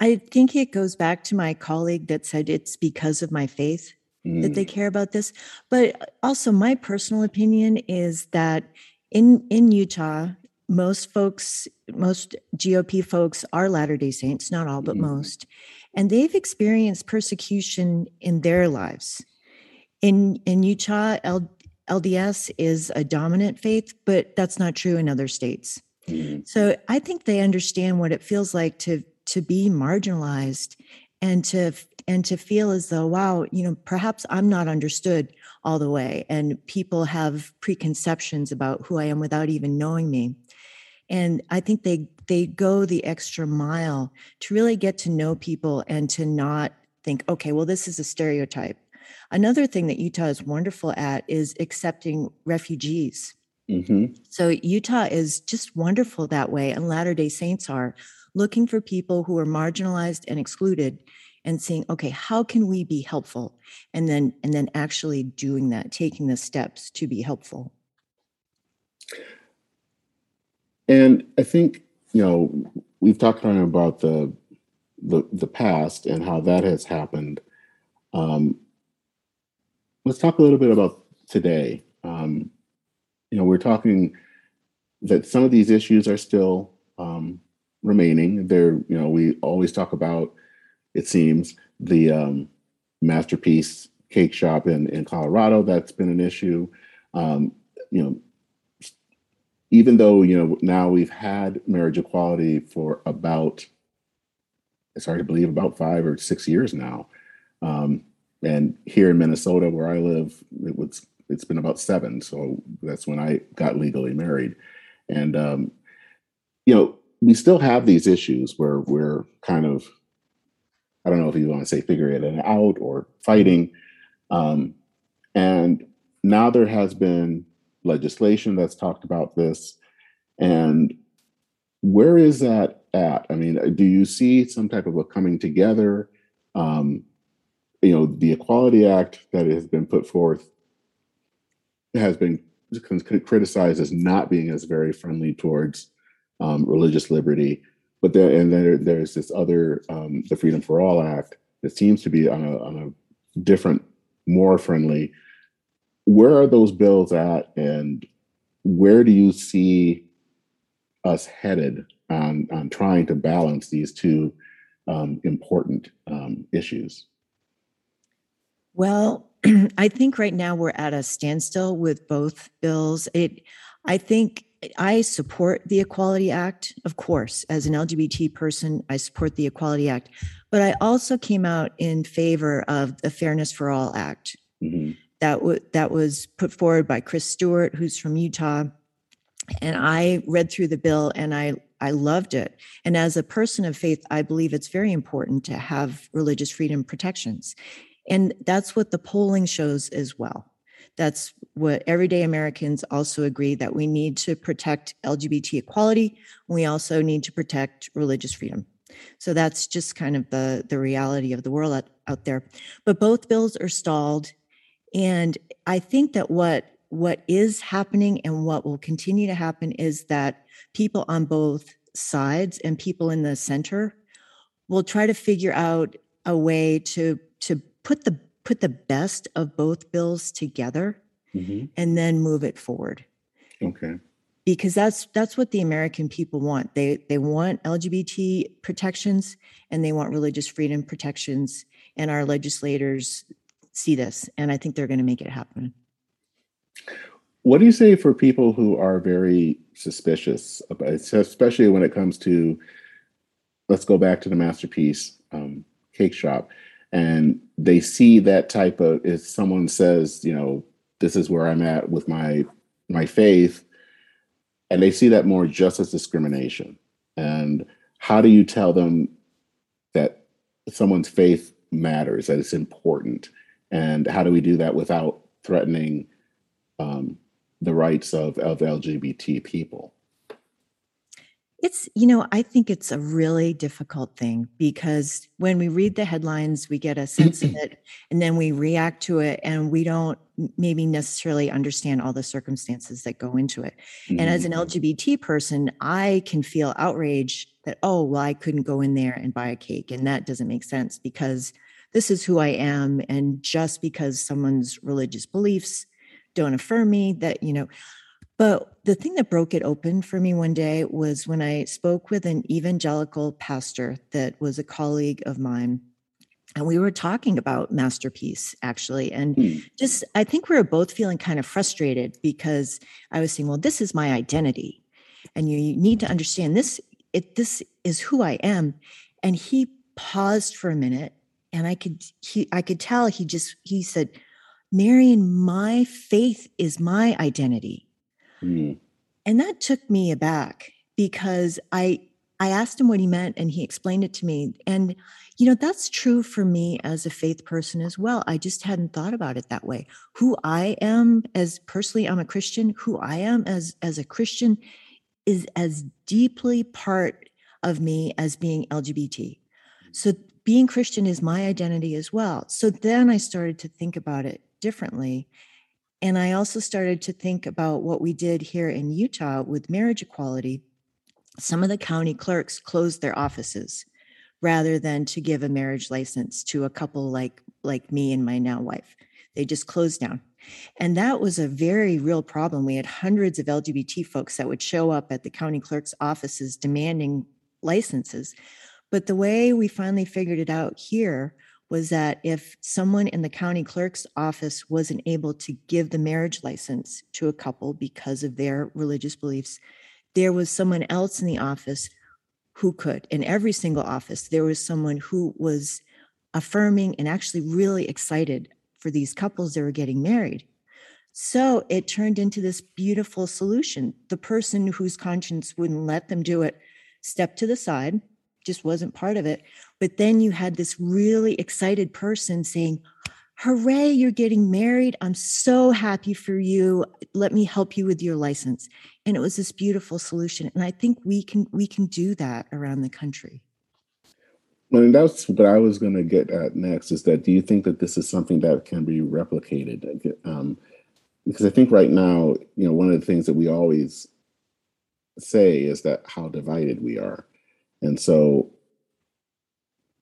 I 0.00 0.16
think 0.16 0.54
it 0.54 0.72
goes 0.72 0.94
back 0.94 1.24
to 1.24 1.34
my 1.34 1.54
colleague 1.54 2.08
that 2.08 2.26
said 2.26 2.48
it's 2.48 2.76
because 2.76 3.22
of 3.22 3.32
my 3.32 3.46
faith 3.46 3.92
mm. 4.26 4.42
that 4.42 4.54
they 4.54 4.64
mm. 4.64 4.68
care 4.68 4.86
about 4.86 5.12
this. 5.12 5.32
But 5.70 6.14
also, 6.22 6.52
my 6.52 6.74
personal 6.74 7.22
opinion 7.22 7.78
is 7.88 8.26
that 8.26 8.64
in 9.10 9.46
in 9.50 9.72
Utah, 9.72 10.28
most 10.68 11.12
folks, 11.12 11.66
most 11.94 12.36
GOP 12.56 13.04
folks 13.04 13.44
are 13.52 13.68
Latter 13.68 13.96
Day 13.96 14.10
Saints, 14.10 14.50
not 14.50 14.66
all, 14.66 14.82
but 14.82 14.96
mm. 14.96 15.00
most, 15.00 15.46
and 15.94 16.10
they've 16.10 16.34
experienced 16.34 17.06
persecution 17.06 18.06
in 18.20 18.42
their 18.42 18.68
lives. 18.68 19.24
In 20.02 20.36
in 20.44 20.62
Utah, 20.62 21.16
L, 21.24 21.48
LDS 21.88 22.50
is 22.58 22.92
a 22.96 23.04
dominant 23.04 23.58
faith, 23.58 23.94
but 24.04 24.34
that's 24.36 24.58
not 24.58 24.74
true 24.74 24.96
in 24.96 25.08
other 25.08 25.28
states. 25.28 25.80
Mm-hmm. 26.08 26.42
So 26.44 26.76
I 26.88 26.98
think 26.98 27.24
they 27.24 27.40
understand 27.40 27.98
what 27.98 28.12
it 28.12 28.22
feels 28.22 28.54
like 28.54 28.78
to 28.80 29.02
to 29.26 29.42
be 29.42 29.68
marginalized 29.68 30.76
and 31.20 31.44
to 31.46 31.72
and 32.08 32.24
to 32.24 32.36
feel 32.36 32.70
as 32.70 32.88
though 32.88 33.06
wow, 33.06 33.44
you 33.50 33.64
know, 33.64 33.76
perhaps 33.84 34.24
I'm 34.30 34.48
not 34.48 34.68
understood 34.68 35.32
all 35.64 35.78
the 35.78 35.90
way 35.90 36.24
and 36.28 36.64
people 36.66 37.04
have 37.04 37.52
preconceptions 37.60 38.52
about 38.52 38.86
who 38.86 38.98
I 38.98 39.04
am 39.04 39.18
without 39.18 39.48
even 39.48 39.78
knowing 39.78 40.10
me. 40.10 40.36
And 41.08 41.42
I 41.50 41.60
think 41.60 41.82
they 41.82 42.08
they 42.28 42.46
go 42.46 42.84
the 42.84 43.04
extra 43.04 43.46
mile 43.46 44.12
to 44.40 44.54
really 44.54 44.76
get 44.76 44.98
to 44.98 45.10
know 45.10 45.34
people 45.34 45.84
and 45.86 46.10
to 46.10 46.26
not 46.26 46.72
think, 47.04 47.24
okay, 47.28 47.52
well, 47.52 47.66
this 47.66 47.86
is 47.86 47.98
a 47.98 48.04
stereotype. 48.04 48.76
Another 49.30 49.66
thing 49.66 49.86
that 49.86 49.98
Utah 49.98 50.26
is 50.26 50.42
wonderful 50.42 50.92
at 50.96 51.24
is 51.28 51.54
accepting 51.60 52.30
refugees. 52.44 53.34
Mm-hmm. 53.70 54.14
So 54.30 54.48
Utah 54.48 55.08
is 55.10 55.40
just 55.40 55.76
wonderful 55.76 56.28
that 56.28 56.50
way, 56.50 56.70
and 56.70 56.88
Latter 56.88 57.14
day 57.14 57.28
Saints 57.28 57.68
are 57.68 57.94
looking 58.34 58.66
for 58.66 58.80
people 58.80 59.24
who 59.24 59.38
are 59.38 59.46
marginalized 59.46 60.24
and 60.28 60.38
excluded 60.38 60.98
and 61.46 61.62
saying 61.62 61.86
okay 61.88 62.10
how 62.10 62.44
can 62.44 62.66
we 62.66 62.84
be 62.84 63.00
helpful 63.00 63.56
and 63.94 64.08
then 64.08 64.34
and 64.42 64.52
then 64.52 64.68
actually 64.74 65.22
doing 65.22 65.70
that 65.70 65.90
taking 65.90 66.26
the 66.26 66.36
steps 66.36 66.90
to 66.90 67.06
be 67.06 67.22
helpful 67.22 67.72
and 70.88 71.24
i 71.38 71.42
think 71.42 71.82
you 72.12 72.22
know 72.22 72.70
we've 73.00 73.18
talked 73.18 73.44
about 73.44 74.00
the 74.00 74.30
the, 75.02 75.22
the 75.32 75.46
past 75.46 76.06
and 76.06 76.24
how 76.24 76.40
that 76.40 76.64
has 76.64 76.84
happened 76.84 77.40
um, 78.12 78.58
let's 80.06 80.18
talk 80.18 80.38
a 80.38 80.42
little 80.42 80.56
bit 80.56 80.70
about 80.70 81.04
today. 81.28 81.82
Um, 82.04 82.48
you 83.30 83.36
know, 83.36 83.44
we're 83.44 83.58
talking 83.58 84.14
that 85.02 85.26
some 85.26 85.42
of 85.42 85.50
these 85.50 85.68
issues 85.68 86.06
are 86.06 86.16
still 86.16 86.70
um, 86.96 87.40
remaining. 87.82 88.46
There, 88.46 88.80
you 88.88 88.96
know, 88.96 89.08
we 89.08 89.34
always 89.42 89.72
talk 89.72 89.92
about, 89.92 90.32
it 90.94 91.08
seems, 91.08 91.56
the 91.80 92.12
um, 92.12 92.48
masterpiece 93.02 93.88
cake 94.08 94.32
shop 94.32 94.68
in, 94.68 94.88
in 94.90 95.04
Colorado. 95.04 95.64
That's 95.64 95.90
been 95.90 96.08
an 96.08 96.20
issue. 96.20 96.68
Um, 97.12 97.52
you 97.90 98.02
know, 98.04 98.20
even 99.72 99.96
though, 99.96 100.22
you 100.22 100.38
know, 100.38 100.56
now 100.62 100.88
we've 100.88 101.10
had 101.10 101.60
marriage 101.66 101.98
equality 101.98 102.60
for 102.60 103.02
about, 103.06 103.66
it's 104.94 105.06
hard 105.06 105.18
to 105.18 105.24
believe, 105.24 105.48
about 105.48 105.76
five 105.76 106.06
or 106.06 106.16
six 106.16 106.46
years 106.46 106.72
now. 106.72 107.08
Um, 107.60 108.04
and 108.42 108.76
here 108.86 109.10
in 109.10 109.18
Minnesota, 109.18 109.70
where 109.70 109.88
I 109.88 109.98
live, 109.98 110.42
it 110.64 110.76
was 110.76 111.06
it's 111.28 111.44
been 111.44 111.58
about 111.58 111.80
seven. 111.80 112.20
So 112.20 112.62
that's 112.82 113.06
when 113.06 113.18
I 113.18 113.40
got 113.54 113.76
legally 113.76 114.14
married. 114.14 114.54
And 115.08 115.36
um, 115.36 115.72
you 116.66 116.74
know, 116.74 116.98
we 117.20 117.34
still 117.34 117.58
have 117.58 117.86
these 117.86 118.06
issues 118.06 118.54
where 118.56 118.80
we're 118.80 119.24
kind 119.42 119.66
of, 119.66 119.88
I 121.04 121.10
don't 121.10 121.20
know 121.20 121.28
if 121.28 121.36
you 121.36 121.48
want 121.48 121.62
to 121.62 121.66
say 121.66 121.80
figuring 121.80 122.22
it 122.22 122.44
out 122.44 122.76
or 122.80 123.06
fighting. 123.22 123.72
Um, 124.30 124.74
and 125.34 125.86
now 126.22 126.50
there 126.50 126.66
has 126.66 126.94
been 126.94 127.44
legislation 127.84 128.56
that's 128.56 128.74
talked 128.74 129.04
about 129.04 129.36
this. 129.36 129.76
And 130.38 130.94
where 131.82 132.18
is 132.18 132.40
that 132.40 132.84
at? 132.92 133.26
I 133.30 133.34
mean, 133.34 133.74
do 133.74 133.84
you 133.84 134.04
see 134.04 134.46
some 134.48 134.68
type 134.68 134.86
of 134.86 134.96
a 134.96 135.04
coming 135.04 135.38
together? 135.38 136.10
Um, 136.54 137.04
you 137.86 137.94
know, 137.94 138.06
the 138.06 138.32
Equality 138.32 138.86
Act 138.86 139.20
that 139.32 139.46
has 139.46 139.66
been 139.66 139.86
put 139.86 140.06
forth 140.06 140.48
has 141.94 142.16
been 142.16 142.42
criticized 143.24 143.80
as 143.80 143.92
not 143.92 144.28
being 144.28 144.50
as 144.50 144.64
very 144.64 144.92
friendly 144.92 145.32
towards 145.32 145.90
um, 146.40 146.64
religious 146.66 147.10
liberty. 147.10 147.62
But 148.02 148.12
there, 148.12 148.30
and 148.38 148.52
then 148.52 148.84
there's 148.84 149.14
this 149.14 149.30
other, 149.34 149.82
um, 149.88 150.24
the 150.28 150.36
Freedom 150.36 150.60
for 150.60 150.80
All 150.80 151.02
Act, 151.02 151.36
that 151.62 151.76
seems 151.76 152.02
to 152.02 152.10
be 152.10 152.28
on 152.28 152.44
a, 152.44 152.58
on 152.58 152.76
a 152.78 153.40
different, 153.40 153.82
more 154.26 154.58
friendly. 154.58 155.12
Where 156.04 156.36
are 156.36 156.46
those 156.46 156.72
bills 156.72 157.12
at, 157.12 157.52
and 157.56 158.04
where 158.64 159.04
do 159.04 159.12
you 159.12 159.32
see 159.32 160.04
us 161.04 161.26
headed 161.26 161.86
on 162.10 162.48
on 162.52 162.68
trying 162.68 163.06
to 163.06 163.14
balance 163.14 163.70
these 163.70 163.92
two 163.92 164.32
um, 164.86 165.20
important 165.24 165.90
um, 166.08 166.46
issues? 166.52 167.06
Well, 168.76 169.30
I 169.78 169.88
think 169.88 170.18
right 170.18 170.34
now 170.34 170.54
we're 170.54 170.72
at 170.74 170.94
a 170.94 171.02
standstill 171.02 171.76
with 171.76 172.06
both 172.06 172.50
bills. 172.60 173.08
It, 173.14 173.42
I 173.86 173.98
think 173.98 174.44
I 174.78 175.00
support 175.00 175.62
the 175.66 175.80
Equality 175.80 176.30
Act, 176.30 176.74
of 176.84 176.96
course, 176.96 177.44
as 177.44 177.66
an 177.66 177.72
LGBT 177.72 178.34
person, 178.34 178.84
I 178.90 178.98
support 178.98 179.36
the 179.36 179.46
Equality 179.46 179.88
Act, 179.88 180.10
but 180.50 180.60
I 180.60 180.74
also 180.80 181.16
came 181.16 181.44
out 181.44 181.72
in 181.78 182.04
favor 182.04 182.64
of 182.68 183.00
the 183.00 183.10
Fairness 183.10 183.50
for 183.50 183.70
All 183.70 183.94
Act. 183.96 184.36
Mm-hmm. 184.62 184.92
that 185.20 185.34
w- 185.40 185.60
that 185.74 185.90
was 185.90 186.26
put 186.38 186.50
forward 186.50 186.88
by 186.88 187.00
Chris 187.00 187.26
Stewart, 187.26 187.74
who's 187.74 187.98
from 187.98 188.16
Utah. 188.16 188.64
And 189.60 189.76
I 189.76 190.22
read 190.26 190.50
through 190.50 190.68
the 190.68 190.78
bill 190.78 191.12
and 191.14 191.34
I 191.34 191.56
I 191.78 191.90
loved 191.90 192.32
it. 192.32 192.56
And 192.86 192.96
as 192.96 193.18
a 193.18 193.22
person 193.22 193.66
of 193.66 193.76
faith, 193.76 194.02
I 194.10 194.22
believe 194.22 194.54
it's 194.54 194.68
very 194.68 194.92
important 194.92 195.44
to 195.44 195.58
have 195.58 196.08
religious 196.14 196.50
freedom 196.50 196.84
protections. 196.84 197.54
And 198.08 198.34
that's 198.44 198.76
what 198.76 198.90
the 198.90 198.98
polling 198.98 199.46
shows 199.46 199.88
as 199.90 200.18
well. 200.18 200.52
That's 200.96 201.34
what 201.54 201.82
everyday 201.86 202.22
Americans 202.22 202.84
also 202.90 203.24
agree 203.24 203.54
that 203.56 203.74
we 203.74 203.86
need 203.86 204.16
to 204.18 204.34
protect 204.34 204.94
LGBT 205.04 205.58
equality. 205.58 206.18
We 206.48 206.64
also 206.64 207.02
need 207.02 207.22
to 207.24 207.32
protect 207.32 207.90
religious 207.94 208.32
freedom. 208.32 208.66
So 209.18 209.34
that's 209.34 209.66
just 209.66 209.94
kind 209.94 210.16
of 210.16 210.30
the, 210.30 210.64
the 210.68 210.78
reality 210.78 211.32
of 211.32 211.42
the 211.42 211.50
world 211.50 211.72
out, 211.72 211.90
out 212.06 212.24
there. 212.24 212.44
But 212.84 213.00
both 213.00 213.28
bills 213.28 213.56
are 213.56 213.68
stalled. 213.68 214.32
And 214.94 215.36
I 215.66 215.78
think 215.78 216.12
that 216.14 216.30
what 216.30 216.72
what 216.88 217.24
is 217.26 217.60
happening 217.60 218.20
and 218.24 218.46
what 218.46 218.64
will 218.64 218.78
continue 218.78 219.26
to 219.26 219.34
happen 219.34 219.72
is 219.72 220.04
that 220.04 220.46
people 220.72 221.04
on 221.08 221.24
both 221.24 221.74
sides 221.96 222.58
and 222.60 222.78
people 222.78 223.10
in 223.10 223.22
the 223.22 223.34
center 223.34 223.96
will 224.68 224.84
try 224.84 225.04
to 225.04 225.12
figure 225.12 225.52
out 225.52 225.96
a 226.24 226.36
way 226.36 226.78
to 226.78 227.18
to 227.40 227.60
put 227.86 228.04
the 228.04 228.18
put 228.42 228.60
the 228.60 228.68
best 228.68 229.28
of 229.36 229.56
both 229.56 229.92
bills 229.92 230.32
together 230.32 231.00
mm-hmm. 231.32 231.66
and 231.76 231.96
then 231.96 232.18
move 232.18 232.42
it 232.42 232.58
forward. 232.58 233.04
Okay. 233.62 233.94
Because 234.44 234.74
that's 234.74 235.06
that's 235.14 235.36
what 235.36 235.52
the 235.52 235.60
American 235.60 236.08
people 236.08 236.40
want. 236.40 236.74
They 236.74 236.98
they 237.08 237.18
want 237.18 237.62
LGBT 237.62 238.50
protections 238.62 239.36
and 239.70 239.84
they 239.84 239.92
want 239.92 240.10
religious 240.10 240.48
freedom 240.48 240.82
protections 240.82 241.64
and 241.96 242.10
our 242.10 242.24
legislators 242.24 243.24
see 243.70 243.94
this 243.94 244.28
and 244.36 244.50
I 244.50 244.56
think 244.56 244.74
they're 244.74 244.88
going 244.88 244.98
to 244.98 245.04
make 245.04 245.20
it 245.20 245.30
happen. 245.30 245.72
What 247.42 247.58
do 247.58 247.66
you 247.66 247.72
say 247.72 247.94
for 247.94 248.12
people 248.12 248.52
who 248.52 248.76
are 248.76 248.98
very 248.98 249.60
suspicious, 249.74 250.60
about, 250.70 250.88
especially 250.88 251.68
when 251.68 251.84
it 251.84 251.94
comes 251.94 252.18
to, 252.18 252.58
let's 253.68 253.84
go 253.84 253.96
back 253.96 254.20
to 254.22 254.28
the 254.28 254.34
masterpiece 254.34 255.16
um, 255.30 255.64
cake 255.92 256.12
shop, 256.12 256.50
and 256.96 257.38
they 257.58 257.78
see 257.78 258.20
that 258.20 258.48
type 258.48 258.80
of 258.80 259.04
if 259.04 259.20
someone 259.20 259.68
says, 259.68 260.24
you 260.24 260.34
know, 260.34 260.64
this 260.98 261.14
is 261.14 261.28
where 261.28 261.46
I'm 261.46 261.60
at 261.60 261.90
with 261.90 262.08
my 262.08 262.46
my 262.88 263.04
faith, 263.04 263.66
and 264.70 264.82
they 264.82 264.90
see 264.90 265.08
that 265.08 265.26
more 265.26 265.46
just 265.46 265.78
as 265.78 265.90
discrimination. 265.90 266.78
And 267.18 267.66
how 267.98 268.22
do 268.22 268.30
you 268.30 268.44
tell 268.44 268.72
them 268.72 269.10
that 269.92 270.24
someone's 270.70 271.08
faith 271.08 271.54
matters, 271.70 272.28
that 272.28 272.38
it's 272.38 272.54
important, 272.54 273.28
and 273.70 274.06
how 274.06 274.22
do 274.22 274.32
we 274.32 274.40
do 274.40 274.56
that 274.56 274.74
without 274.74 275.20
threatening? 275.44 276.06
Um, 276.78 277.18
the 277.60 277.74
rights 277.74 278.14
of, 278.14 278.38
of 278.38 278.58
LGBT 278.58 279.44
people? 279.44 279.92
It's, 281.58 281.88
you 281.94 282.06
know, 282.06 282.26
I 282.32 282.42
think 282.42 282.68
it's 282.68 282.92
a 282.92 282.98
really 282.98 283.54
difficult 283.54 284.14
thing 284.16 284.48
because 284.58 285.26
when 285.38 285.56
we 285.58 285.68
read 285.68 285.94
the 285.94 286.04
headlines, 286.04 286.68
we 286.68 286.78
get 286.78 286.98
a 286.98 287.06
sense 287.06 287.42
of 287.42 287.54
it 287.56 287.82
and 288.10 288.20
then 288.20 288.36
we 288.36 288.52
react 288.52 289.02
to 289.04 289.20
it 289.20 289.40
and 289.42 289.70
we 289.70 289.82
don't 289.82 290.18
maybe 290.58 290.84
necessarily 290.84 291.50
understand 291.50 292.02
all 292.02 292.12
the 292.12 292.22
circumstances 292.22 293.04
that 293.04 293.18
go 293.18 293.36
into 293.36 293.62
it. 293.62 293.74
Mm-hmm. 294.08 294.20
And 294.20 294.28
as 294.28 294.44
an 294.44 294.52
mm-hmm. 294.52 294.62
LGBT 294.62 295.20
person, 295.20 295.70
I 295.80 296.22
can 296.26 296.42
feel 296.42 296.74
outrage 296.76 297.48
that, 297.64 297.78
oh, 297.82 298.02
well, 298.02 298.20
I 298.20 298.34
couldn't 298.34 298.62
go 298.62 298.82
in 298.82 298.94
there 298.94 299.14
and 299.14 299.32
buy 299.32 299.48
a 299.48 299.56
cake. 299.56 299.90
And 299.90 300.06
that 300.06 300.26
doesn't 300.26 300.48
make 300.48 300.62
sense 300.62 300.98
because 300.98 301.54
this 301.94 302.10
is 302.10 302.22
who 302.22 302.38
I 302.38 302.48
am. 302.48 303.00
And 303.08 303.42
just 303.42 303.80
because 303.80 304.20
someone's 304.20 304.78
religious 304.82 305.24
beliefs 305.24 305.86
don't 306.36 306.54
affirm 306.54 306.90
me 306.90 307.14
that 307.14 307.42
you 307.42 307.52
know 307.52 307.66
but 308.38 308.76
the 308.84 308.94
thing 308.94 309.14
that 309.14 309.30
broke 309.30 309.54
it 309.54 309.62
open 309.62 310.02
for 310.02 310.20
me 310.20 310.34
one 310.34 310.54
day 310.54 310.84
was 310.84 311.26
when 311.26 311.42
i 311.42 311.64
spoke 311.64 312.10
with 312.10 312.26
an 312.26 312.50
evangelical 312.50 313.32
pastor 313.32 313.96
that 314.12 314.40
was 314.40 314.58
a 314.58 314.64
colleague 314.64 315.22
of 315.26 315.38
mine 315.38 315.80
and 316.54 316.66
we 316.66 316.78
were 316.78 316.90
talking 316.90 317.38
about 317.38 317.72
masterpiece 317.72 318.54
actually 318.62 319.12
and 319.12 319.36
mm. 319.36 319.64
just 319.78 320.04
i 320.14 320.24
think 320.24 320.48
we 320.48 320.56
were 320.56 320.64
both 320.64 320.92
feeling 320.92 321.18
kind 321.18 321.38
of 321.38 321.46
frustrated 321.46 322.16
because 322.22 322.80
i 323.12 323.20
was 323.20 323.32
saying 323.32 323.48
well 323.48 323.58
this 323.58 323.80
is 323.80 323.94
my 323.94 324.12
identity 324.12 324.82
and 325.34 325.50
you, 325.50 325.58
you 325.58 325.76
need 325.76 326.00
to 326.00 326.08
understand 326.08 326.56
this 326.56 326.80
it 327.12 327.36
this 327.36 327.62
is 327.84 328.00
who 328.00 328.22
i 328.22 328.32
am 328.42 328.74
and 329.22 329.36
he 329.36 329.66
paused 329.96 330.56
for 330.56 330.70
a 330.70 330.76
minute 330.76 331.12
and 331.52 331.66
i 331.66 331.74
could 331.74 332.02
he 332.20 332.48
i 332.52 332.60
could 332.62 332.80
tell 332.80 333.06
he 333.06 333.24
just 333.24 333.56
he 333.64 333.82
said 333.82 334.10
Marian, 334.72 335.32
my 335.32 335.84
faith 335.84 336.48
is 336.58 336.80
my 336.80 337.16
identity. 337.20 337.85
Mm. 338.42 338.78
And 339.24 339.40
that 339.40 339.60
took 339.60 339.88
me 339.90 340.10
aback 340.10 340.72
because 340.96 341.58
I 341.72 342.00
I 342.38 342.48
asked 342.48 342.78
him 342.78 342.88
what 342.88 343.00
he 343.00 343.06
meant 343.06 343.36
and 343.38 343.50
he 343.50 343.64
explained 343.64 344.04
it 344.04 344.12
to 344.14 344.26
me. 344.26 344.52
And 344.66 344.94
you 345.38 345.46
know, 345.46 345.54
that's 345.54 345.88
true 345.88 346.22
for 346.22 346.44
me 346.44 346.78
as 346.84 347.06
a 347.06 347.10
faith 347.10 347.44
person 347.44 347.80
as 347.80 347.98
well. 347.98 348.22
I 348.26 348.38
just 348.38 348.62
hadn't 348.62 348.92
thought 348.92 349.14
about 349.14 349.36
it 349.36 349.48
that 349.48 349.64
way. 349.64 349.86
Who 350.14 350.36
I 350.44 350.76
am 350.80 351.24
as 351.34 351.58
personally 351.60 352.06
I'm 352.06 352.18
a 352.18 352.24
Christian, 352.24 352.74
who 352.78 352.98
I 352.98 353.16
am 353.16 353.44
as 353.46 353.76
as 353.82 353.98
a 353.98 354.04
Christian 354.04 354.58
is 355.24 355.46
as 355.56 355.84
deeply 356.06 356.62
part 356.62 357.28
of 357.62 357.80
me 357.80 358.14
as 358.16 358.36
being 358.36 358.66
LGBT. 358.66 359.38
So 359.92 360.12
being 360.44 360.66
Christian 360.68 361.06
is 361.06 361.20
my 361.20 361.46
identity 361.46 361.96
as 361.96 362.12
well. 362.12 362.44
So 362.48 362.70
then 362.70 363.10
I 363.10 363.16
started 363.16 363.58
to 363.60 363.68
think 363.68 363.96
about 363.96 364.24
it 364.24 364.40
differently. 364.60 365.28
And 366.02 366.18
I 366.18 366.32
also 366.32 366.60
started 366.60 367.02
to 367.02 367.12
think 367.12 367.46
about 367.46 367.82
what 367.82 368.00
we 368.00 368.12
did 368.12 368.42
here 368.42 368.68
in 368.68 368.90
Utah 368.90 369.42
with 369.42 369.70
marriage 369.70 370.02
equality. 370.02 370.62
Some 371.38 371.62
of 371.62 371.68
the 371.68 371.78
county 371.78 372.14
clerks 372.14 372.58
closed 372.58 373.00
their 373.00 373.18
offices 373.18 373.84
rather 374.42 374.78
than 374.78 375.04
to 375.06 375.20
give 375.20 375.42
a 375.42 375.48
marriage 375.48 375.90
license 375.90 376.44
to 376.44 376.64
a 376.64 376.70
couple 376.70 377.10
like 377.10 377.42
like 377.62 377.90
me 377.90 378.12
and 378.12 378.24
my 378.24 378.38
now 378.38 378.60
wife. 378.60 378.94
They 379.34 379.44
just 379.44 379.66
closed 379.66 380.00
down. 380.00 380.20
And 380.76 380.96
that 380.96 381.20
was 381.20 381.38
a 381.38 381.48
very 381.48 381.98
real 381.98 382.22
problem. 382.22 382.64
We 382.64 382.76
had 382.76 382.86
hundreds 382.86 383.38
of 383.38 383.46
LGBT 383.46 384.06
folks 384.06 384.36
that 384.36 384.46
would 384.46 384.62
show 384.62 384.90
up 384.90 385.10
at 385.10 385.24
the 385.24 385.30
county 385.30 385.60
clerk's 385.60 385.94
offices 386.00 386.56
demanding 386.56 387.26
licenses. 387.62 388.34
But 388.90 389.06
the 389.06 389.16
way 389.16 389.52
we 389.52 389.66
finally 389.66 390.04
figured 390.04 390.38
it 390.38 390.50
out 390.50 390.78
here 390.78 391.34
was 391.68 391.88
that 391.90 392.20
if 392.22 392.56
someone 392.60 393.08
in 393.08 393.22
the 393.22 393.28
county 393.28 393.64
clerk's 393.64 394.06
office 394.16 394.68
wasn't 394.70 395.02
able 395.06 395.34
to 395.34 395.52
give 395.66 395.90
the 395.90 395.98
marriage 395.98 396.44
license 396.44 397.02
to 397.12 397.28
a 397.28 397.32
couple 397.32 397.74
because 397.74 398.22
of 398.22 398.36
their 398.36 398.70
religious 398.74 399.16
beliefs, 399.16 399.58
there 400.14 400.32
was 400.32 400.48
someone 400.48 400.86
else 400.88 401.20
in 401.20 401.26
the 401.26 401.38
office 401.38 401.90
who 402.54 402.72
could. 402.72 403.06
In 403.10 403.24
every 403.24 403.52
single 403.52 403.82
office, 403.82 404.28
there 404.28 404.44
was 404.44 404.64
someone 404.64 404.98
who 404.98 405.34
was 405.36 405.82
affirming 406.32 406.94
and 406.96 407.08
actually 407.08 407.40
really 407.40 407.88
excited 407.88 408.48
for 408.78 408.90
these 408.90 409.12
couples 409.12 409.54
that 409.54 409.62
were 409.62 409.72
getting 409.72 410.02
married. 410.02 410.46
So 411.12 411.64
it 411.68 411.88
turned 411.88 412.18
into 412.18 412.40
this 412.40 412.60
beautiful 412.60 413.26
solution. 413.26 413.94
The 414.08 414.16
person 414.16 414.66
whose 414.66 414.96
conscience 414.96 415.56
wouldn't 415.56 415.80
let 415.80 416.08
them 416.08 416.22
do 416.22 416.42
it 416.42 416.58
stepped 417.00 417.38
to 417.38 417.46
the 417.46 417.56
side, 417.56 418.00
just 418.46 418.64
wasn't 418.64 418.94
part 418.94 419.16
of 419.16 419.26
it. 419.26 419.42
But 419.80 419.98
then 419.98 420.20
you 420.20 420.30
had 420.30 420.56
this 420.56 420.80
really 420.80 421.34
excited 421.34 421.92
person 421.92 422.44
saying, 422.44 422.80
Hooray, 423.40 423.90
you're 423.90 424.12
getting 424.12 424.50
married. 424.50 424.96
I'm 425.02 425.12
so 425.12 425.70
happy 425.70 426.14
for 426.14 426.38
you. 426.38 426.86
Let 427.12 427.32
me 427.32 427.44
help 427.44 427.76
you 427.76 427.84
with 427.84 428.00
your 428.00 428.16
license. 428.16 428.66
And 429.04 429.14
it 429.14 429.20
was 429.20 429.36
this 429.36 429.52
beautiful 429.52 429.98
solution. 429.98 430.50
And 430.54 430.64
I 430.64 430.70
think 430.70 430.98
we 431.04 431.22
can 431.22 431.46
we 431.52 431.66
can 431.66 431.84
do 431.84 432.14
that 432.14 432.46
around 432.52 432.80
the 432.80 432.88
country. 432.88 433.42
Well, 434.70 434.90
that's 434.90 435.28
what 435.28 435.46
I 435.46 435.58
was 435.58 435.78
going 435.78 435.94
to 435.94 436.02
get 436.02 436.30
at 436.30 436.56
next. 436.56 436.90
Is 436.90 437.02
that 437.02 437.24
do 437.24 437.30
you 437.30 437.42
think 437.42 437.64
that 437.64 437.78
this 437.78 437.98
is 437.98 438.08
something 438.08 438.40
that 438.40 438.64
can 438.64 438.84
be 438.84 439.00
replicated? 439.00 440.14
Um, 440.24 440.56
because 441.26 441.44
I 441.44 441.50
think 441.50 441.70
right 441.70 441.90
now, 441.90 442.36
you 442.56 442.66
know, 442.66 442.72
one 442.72 442.90
of 442.90 442.98
the 442.98 443.04
things 443.04 443.26
that 443.26 443.34
we 443.34 443.48
always 443.48 444.08
say 445.18 445.58
is 445.58 445.82
that 445.82 446.02
how 446.06 446.28
divided 446.28 446.82
we 446.82 446.98
are. 446.98 447.26
And 447.82 447.98
so, 448.00 448.50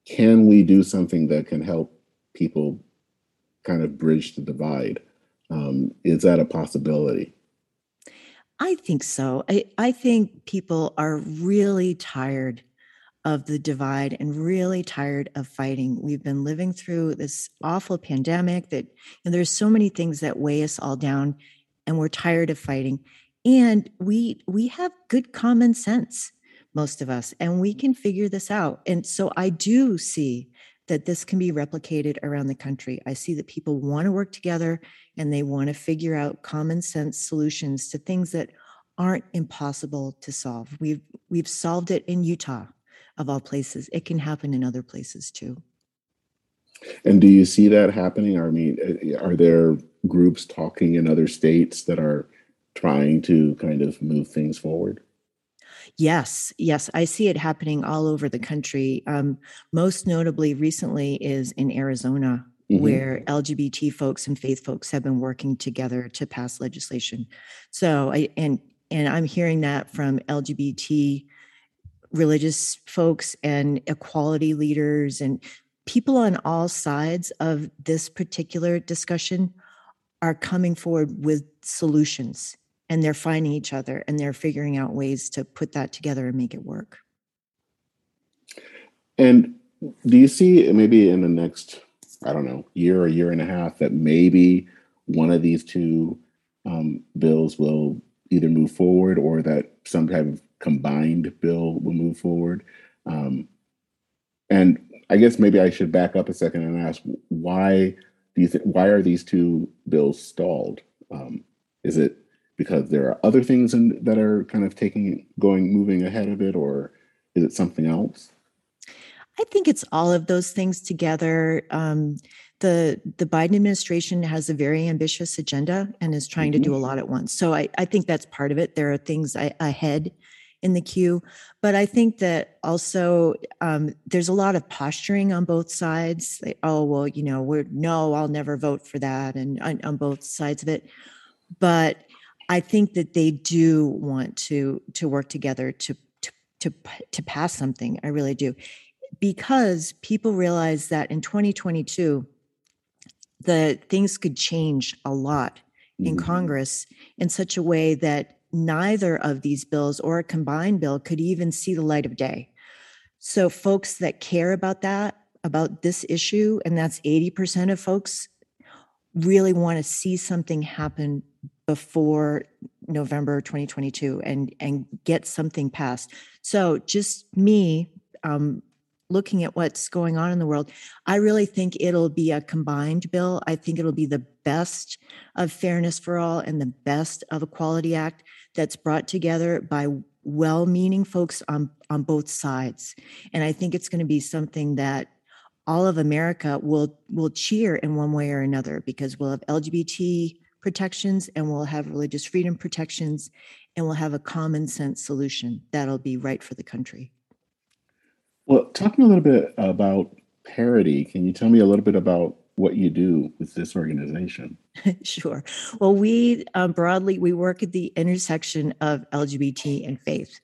can 0.07 0.47
we 0.47 0.63
do 0.63 0.83
something 0.83 1.29
that 1.29 1.47
can 1.47 1.63
help 1.63 1.99
people 2.35 2.85
kind 3.65 3.83
of 3.83 3.99
bridge 3.99 4.37
the 4.37 4.43
divide? 4.43 5.01
Um, 5.51 5.93
is 6.05 6.23
that 6.23 6.41
a 6.41 6.45
possibility? 6.45 7.35
I 8.61 8.77
think 8.77 9.03
so. 9.03 9.45
I, 9.49 9.65
I 9.79 9.93
think 9.93 10.47
people 10.47 10.95
are 10.97 11.19
really 11.19 11.95
tired 11.95 12.63
of 13.25 13.47
the 13.47 13.59
divide 13.59 14.17
and 14.21 14.37
really 14.37 14.83
tired 14.83 15.31
of 15.35 15.49
fighting. 15.49 16.01
We've 16.03 16.23
been 16.23 16.45
living 16.45 16.73
through 16.73 17.15
this 17.15 17.49
awful 17.63 17.97
pandemic 17.99 18.69
that 18.71 18.87
and 19.25 19.33
there's 19.33 19.51
so 19.51 19.71
many 19.71 19.89
things 19.89 20.21
that 20.21 20.39
weigh 20.39 20.63
us 20.63 20.79
all 20.79 20.97
down 20.97 21.37
and 21.87 21.99
we're 21.99 22.09
tired 22.09 22.51
of 22.51 22.59
fighting. 22.59 23.01
And 23.45 23.89
we 23.99 24.41
we 24.47 24.69
have 24.69 24.93
good 25.09 25.33
common 25.33 25.75
sense 25.75 26.33
most 26.75 27.01
of 27.01 27.09
us, 27.09 27.35
and 27.41 27.61
we 27.61 27.73
can 27.73 27.95
figure 27.95 28.29
this 28.29 28.51
out. 28.51 28.81
And 28.87 29.07
so 29.07 29.31
I 29.37 29.49
do 29.49 29.97
see 29.99 30.51
that 30.87 31.07
this 31.07 31.25
can 31.25 31.39
be 31.39 31.53
replicated 31.53 32.19
around 32.23 32.47
the 32.47 32.55
country. 32.55 33.01
I 33.07 33.15
see 33.15 33.35
that 33.35 33.47
people 33.47 33.81
want 33.81 34.07
to 34.07 34.13
work 34.13 34.33
together 34.33 34.81
and 35.17 35.33
they 35.33 35.43
want 35.43 35.69
to 35.69 35.75
figure 35.75 36.15
out 36.15 36.43
common 36.43 36.83
sense 36.83 37.19
solutions 37.19 37.89
to 37.91 37.99
things 37.99 38.33
that 38.33 38.51
aren't 38.99 39.25
impossible 39.33 40.13
to 40.21 40.31
solve. 40.31 40.69
We've 40.81 41.01
we've 41.31 41.49
solved 41.49 41.91
it 41.91 42.05
in 42.07 42.23
Utah 42.23 42.67
of 43.19 43.29
all 43.29 43.41
places. 43.41 43.89
It 43.93 44.05
can 44.05 44.19
happen 44.19 44.55
in 44.55 44.63
other 44.63 44.83
places 44.83 45.31
too. 45.31 45.63
And 47.05 47.21
do 47.21 47.29
you 47.29 47.45
see 47.45 47.69
that 47.69 47.93
happening? 47.93 48.41
I 48.41 48.51
mean, 48.51 48.79
uh, 48.83 49.25
are 49.25 49.37
there 49.37 49.79
groups 50.07 50.45
talking 50.45 50.97
in 50.97 51.09
other 51.09 51.29
states 51.29 51.85
that 51.85 51.99
are 51.99 52.29
trying 52.75 53.23
to 53.23 53.55
kind 53.57 53.81
of 53.81 54.01
move 54.03 54.29
things 54.29 54.59
forward? 54.59 55.01
Yes, 55.97 56.53
yes, 56.59 56.91
I 56.95 57.05
see 57.05 57.29
it 57.29 57.37
happening 57.37 57.85
all 57.85 58.07
over 58.07 58.29
the 58.29 58.39
country. 58.39 59.03
Um, 59.07 59.39
most 59.73 60.07
notably, 60.07 60.55
recently 60.55 61.17
is 61.17 61.53
in 61.53 61.71
Arizona, 61.71 62.45
mm-hmm. 62.71 62.83
where 62.83 63.23
LGBT 63.27 63.93
folks 63.93 64.27
and 64.27 64.39
faith 64.39 64.65
folks 64.65 64.91
have 64.91 65.03
been 65.03 65.21
working 65.21 65.57
together 65.57 66.09
to 66.11 66.27
pass 66.27 66.61
legislation. 66.61 67.27
So, 67.71 68.13
I 68.13 68.29
and 68.37 68.59
and 68.91 69.09
I'm 69.09 69.25
hearing 69.25 69.61
that 69.63 69.91
from 69.91 70.19
LGBT 70.21 71.25
religious 72.13 72.79
folks 72.87 73.35
and 73.43 73.81
equality 73.89 74.55
leaders 74.55 75.21
and 75.21 75.43
people 75.85 76.17
on 76.17 76.37
all 76.45 76.69
sides 76.69 77.31
of 77.41 77.69
this 77.83 78.09
particular 78.09 78.79
discussion 78.79 79.53
are 80.23 80.35
coming 80.35 80.75
forward 80.75 81.25
with 81.25 81.45
solutions 81.63 82.57
and 82.89 83.03
they're 83.03 83.15
finding 83.15 83.53
each 83.53 83.73
other 83.73 84.05
and 84.07 84.19
they're 84.19 84.33
figuring 84.33 84.77
out 84.77 84.95
ways 84.95 85.31
to 85.31 85.45
put 85.45 85.73
that 85.73 85.93
together 85.93 86.27
and 86.29 86.37
make 86.37 86.55
it 86.55 86.65
work. 86.65 86.99
And 89.19 89.55
do 90.07 90.17
you 90.17 90.29
see 90.29 90.71
maybe 90.73 91.09
in 91.09 91.23
the 91.23 91.29
next, 91.29 91.81
I 92.25 92.33
don't 92.33 92.47
know, 92.47 92.67
year 92.75 93.03
or 93.03 93.09
year 93.09 93.31
and 93.31 93.41
a 93.41 93.47
half 93.47 93.79
that 93.79 93.93
maybe 93.93 94.69
one 95.07 95.31
of 95.31 95.43
these 95.43 95.65
two 95.65 96.19
um, 96.67 97.03
bills 97.19 97.59
will 97.59 98.01
either 98.31 98.49
move 98.49 98.73
forward 98.73 99.19
or 99.19 99.43
that 99.43 99.71
some 99.85 100.09
type 100.09 100.27
of 100.27 100.43
combined 100.59 101.33
bill 101.41 101.79
will 101.81 101.93
move 101.93 102.19
forward? 102.19 102.65
Um, 103.07 103.49
and 104.51 104.79
I 105.11 105.17
guess 105.17 105.39
maybe 105.39 105.61
I 105.61 105.71
should 105.71 105.93
back 105.93 106.17
up 106.17 106.29
a 106.29 106.35
second 106.35 106.63
and 106.63 106.81
ask 106.81 107.03
why 107.29 107.97
do 108.35 108.43
you 108.43 108.49
think 108.49 108.65
why 108.65 108.87
are 108.87 109.03
these 109.03 109.23
two 109.23 109.69
bills 109.89 110.21
stalled? 110.21 110.81
Um, 111.11 111.45
is 111.85 111.99
it 111.99 112.24
because 112.57 112.91
there 112.91 113.09
are 113.09 113.19
other 113.23 113.43
things 113.43 113.75
in, 113.75 114.03
that 114.05 114.19
are 114.19 114.45
kind 114.45 114.65
of 114.65 114.75
taking 114.75 115.27
going 115.39 115.73
moving 115.73 116.05
ahead 116.05 116.29
of 116.29 116.41
it, 116.41 116.55
or 116.55 116.93
is 117.35 117.45
it 117.45 117.53
something 117.53 117.87
else? 117.87 118.33
I 119.39 119.45
think 119.45 119.67
it's 119.67 119.85
all 119.91 120.13
of 120.13 120.27
those 120.27 120.53
things 120.53 120.81
together. 120.81 121.67
Um, 121.71 122.17
the 122.61 123.01
the 123.19 123.27
Biden 123.27 123.57
administration 123.57 124.23
has 124.23 124.49
a 124.49 124.55
very 124.55 124.89
ambitious 124.89 125.39
agenda 125.39 125.93
and 126.01 126.15
is 126.15 126.29
trying 126.29 126.53
mm-hmm. 126.53 126.63
to 126.63 126.69
do 126.69 126.75
a 126.75 126.79
lot 126.79 126.99
at 126.99 127.09
once. 127.09 127.33
So 127.33 127.53
I, 127.53 127.69
I 127.77 127.85
think 127.85 128.07
that's 128.07 128.27
part 128.27 128.53
of 128.53 128.59
it. 128.59 128.77
There 128.77 128.93
are 128.93 128.97
things 128.97 129.35
I, 129.35 129.53
ahead 129.61 130.13
in 130.65 130.73
the 130.73 130.81
queue. 130.81 131.23
But 131.61 131.75
I 131.75 131.85
think 131.87 132.19
that 132.19 132.59
also 132.65 133.35
um, 133.61 133.95
there's 134.07 134.29
a 134.29 134.33
lot 134.33 134.57
of 134.57 134.69
posturing 134.69 135.33
on 135.33 135.45
both 135.45 135.71
sides. 135.71 136.41
Like, 136.45 136.59
oh, 136.63 136.85
well, 136.85 137.07
you 137.07 137.23
know, 137.23 137.43
we're 137.43 137.67
no, 137.71 138.15
I'll 138.15 138.29
never 138.29 138.57
vote 138.57 138.87
for 138.87 138.99
that, 138.99 139.37
and 139.37 139.61
on, 139.61 139.81
on 139.85 139.97
both 139.97 140.25
sides 140.25 140.63
of 140.63 140.69
it. 140.69 140.89
But 141.61 141.99
I 142.49 142.61
think 142.61 142.95
that 142.95 143.15
they 143.15 143.31
do 143.31 143.87
want 143.87 144.37
to 144.37 144.81
to 144.95 145.09
work 145.09 145.29
together 145.29 145.73
to 145.73 145.97
to 146.23 146.33
to 146.61 146.73
to 147.13 147.23
pass 147.23 147.53
something. 147.53 147.99
I 148.03 148.09
really 148.09 148.35
do, 148.35 148.55
because 149.21 149.95
people 150.03 150.33
realize 150.33 150.89
that 150.89 151.11
in 151.11 151.21
2022, 151.21 152.27
the 153.41 153.79
things 153.89 154.19
could 154.19 154.37
change 154.37 154.97
a 155.05 155.13
lot 155.13 155.61
in 155.99 156.17
mm-hmm. 156.17 156.25
Congress 156.25 156.87
in 157.19 157.29
such 157.29 157.57
a 157.57 157.63
way 157.63 157.95
that 157.95 158.39
neither 158.53 159.17
of 159.17 159.43
these 159.43 159.65
bills 159.65 160.01
or 160.01 160.19
a 160.19 160.25
combined 160.25 160.81
bill 160.81 160.99
could 160.99 161.21
even 161.21 161.53
see 161.53 161.75
the 161.75 161.83
light 161.83 162.07
of 162.07 162.17
day. 162.17 162.49
So, 163.19 163.49
folks 163.49 163.99
that 163.99 164.21
care 164.21 164.53
about 164.53 164.83
that, 164.83 165.17
about 165.45 165.83
this 165.83 166.05
issue, 166.09 166.61
and 166.65 166.77
that's 166.77 167.01
80% 167.01 167.73
of 167.73 167.81
folks, 167.81 168.29
really 169.15 169.53
want 169.53 169.79
to 169.79 169.83
see 169.83 170.17
something 170.17 170.63
happen 170.63 171.23
before 171.67 172.45
November 172.87 173.41
2022 173.41 174.21
and, 174.25 174.55
and 174.61 174.87
get 175.05 175.27
something 175.27 175.71
passed. 175.71 176.13
So, 176.43 176.79
just 176.79 177.27
me 177.37 177.91
um, 178.23 178.63
looking 179.11 179.45
at 179.45 179.57
what's 179.57 179.89
going 179.89 180.17
on 180.17 180.31
in 180.31 180.39
the 180.39 180.47
world, 180.47 180.71
I 181.07 181.17
really 181.17 181.47
think 181.47 181.77
it'll 181.81 182.09
be 182.09 182.31
a 182.31 182.41
combined 182.41 183.11
bill. 183.11 183.41
I 183.47 183.57
think 183.57 183.79
it'll 183.79 183.93
be 183.93 184.07
the 184.07 184.25
best 184.45 184.99
of 185.37 185.53
fairness 185.53 185.99
for 185.99 186.19
all 186.19 186.41
and 186.41 186.61
the 186.61 186.67
best 186.67 187.25
of 187.31 187.43
Equality 187.43 187.95
Act 187.95 188.25
that's 188.55 188.77
brought 188.77 189.09
together 189.09 189.61
by 189.61 189.89
well-meaning 190.25 191.05
folks 191.05 191.43
on 191.49 191.71
on 191.91 192.03
both 192.03 192.31
sides 192.31 192.97
and 193.35 193.45
i 193.45 193.53
think 193.53 193.75
it's 193.75 193.91
going 193.91 193.99
to 193.99 194.07
be 194.07 194.21
something 194.21 194.77
that 194.77 195.09
all 195.67 195.87
of 195.87 195.99
america 195.99 196.59
will 196.63 196.99
will 197.11 197.29
cheer 197.29 197.77
in 197.77 197.95
one 197.95 198.13
way 198.13 198.31
or 198.31 198.41
another 198.41 198.83
because 198.87 199.19
we'll 199.19 199.31
have 199.31 199.45
lgbt 199.49 200.39
protections 200.65 201.29
and 201.37 201.51
we'll 201.51 201.65
have 201.65 201.87
religious 201.87 202.25
freedom 202.25 202.57
protections 202.57 203.31
and 203.77 203.85
we'll 203.85 203.95
have 203.95 204.15
a 204.15 204.19
common 204.19 204.67
sense 204.67 205.05
solution 205.05 205.61
that'll 205.73 205.99
be 205.99 206.17
right 206.17 206.43
for 206.43 206.55
the 206.55 206.65
country 206.65 207.13
well 208.47 208.65
talking 208.73 209.05
a 209.05 209.07
little 209.07 209.23
bit 209.23 209.53
about 209.59 210.11
parity 210.47 211.05
can 211.05 211.27
you 211.27 211.35
tell 211.35 211.51
me 211.51 211.59
a 211.59 211.67
little 211.67 211.85
bit 211.85 211.95
about 211.95 212.35
what 212.57 212.77
you 212.77 212.89
do 212.89 213.33
with 213.39 213.55
this 213.55 213.75
organization. 213.75 214.57
sure. 215.03 215.43
Well, 215.81 215.95
we 215.95 216.45
um, 216.55 216.73
broadly 216.73 217.19
we 217.19 217.33
work 217.33 217.63
at 217.63 217.73
the 217.73 217.93
intersection 217.97 218.75
of 218.81 219.09
LGBT 219.11 219.87
and 219.87 220.01
faith, 220.01 220.41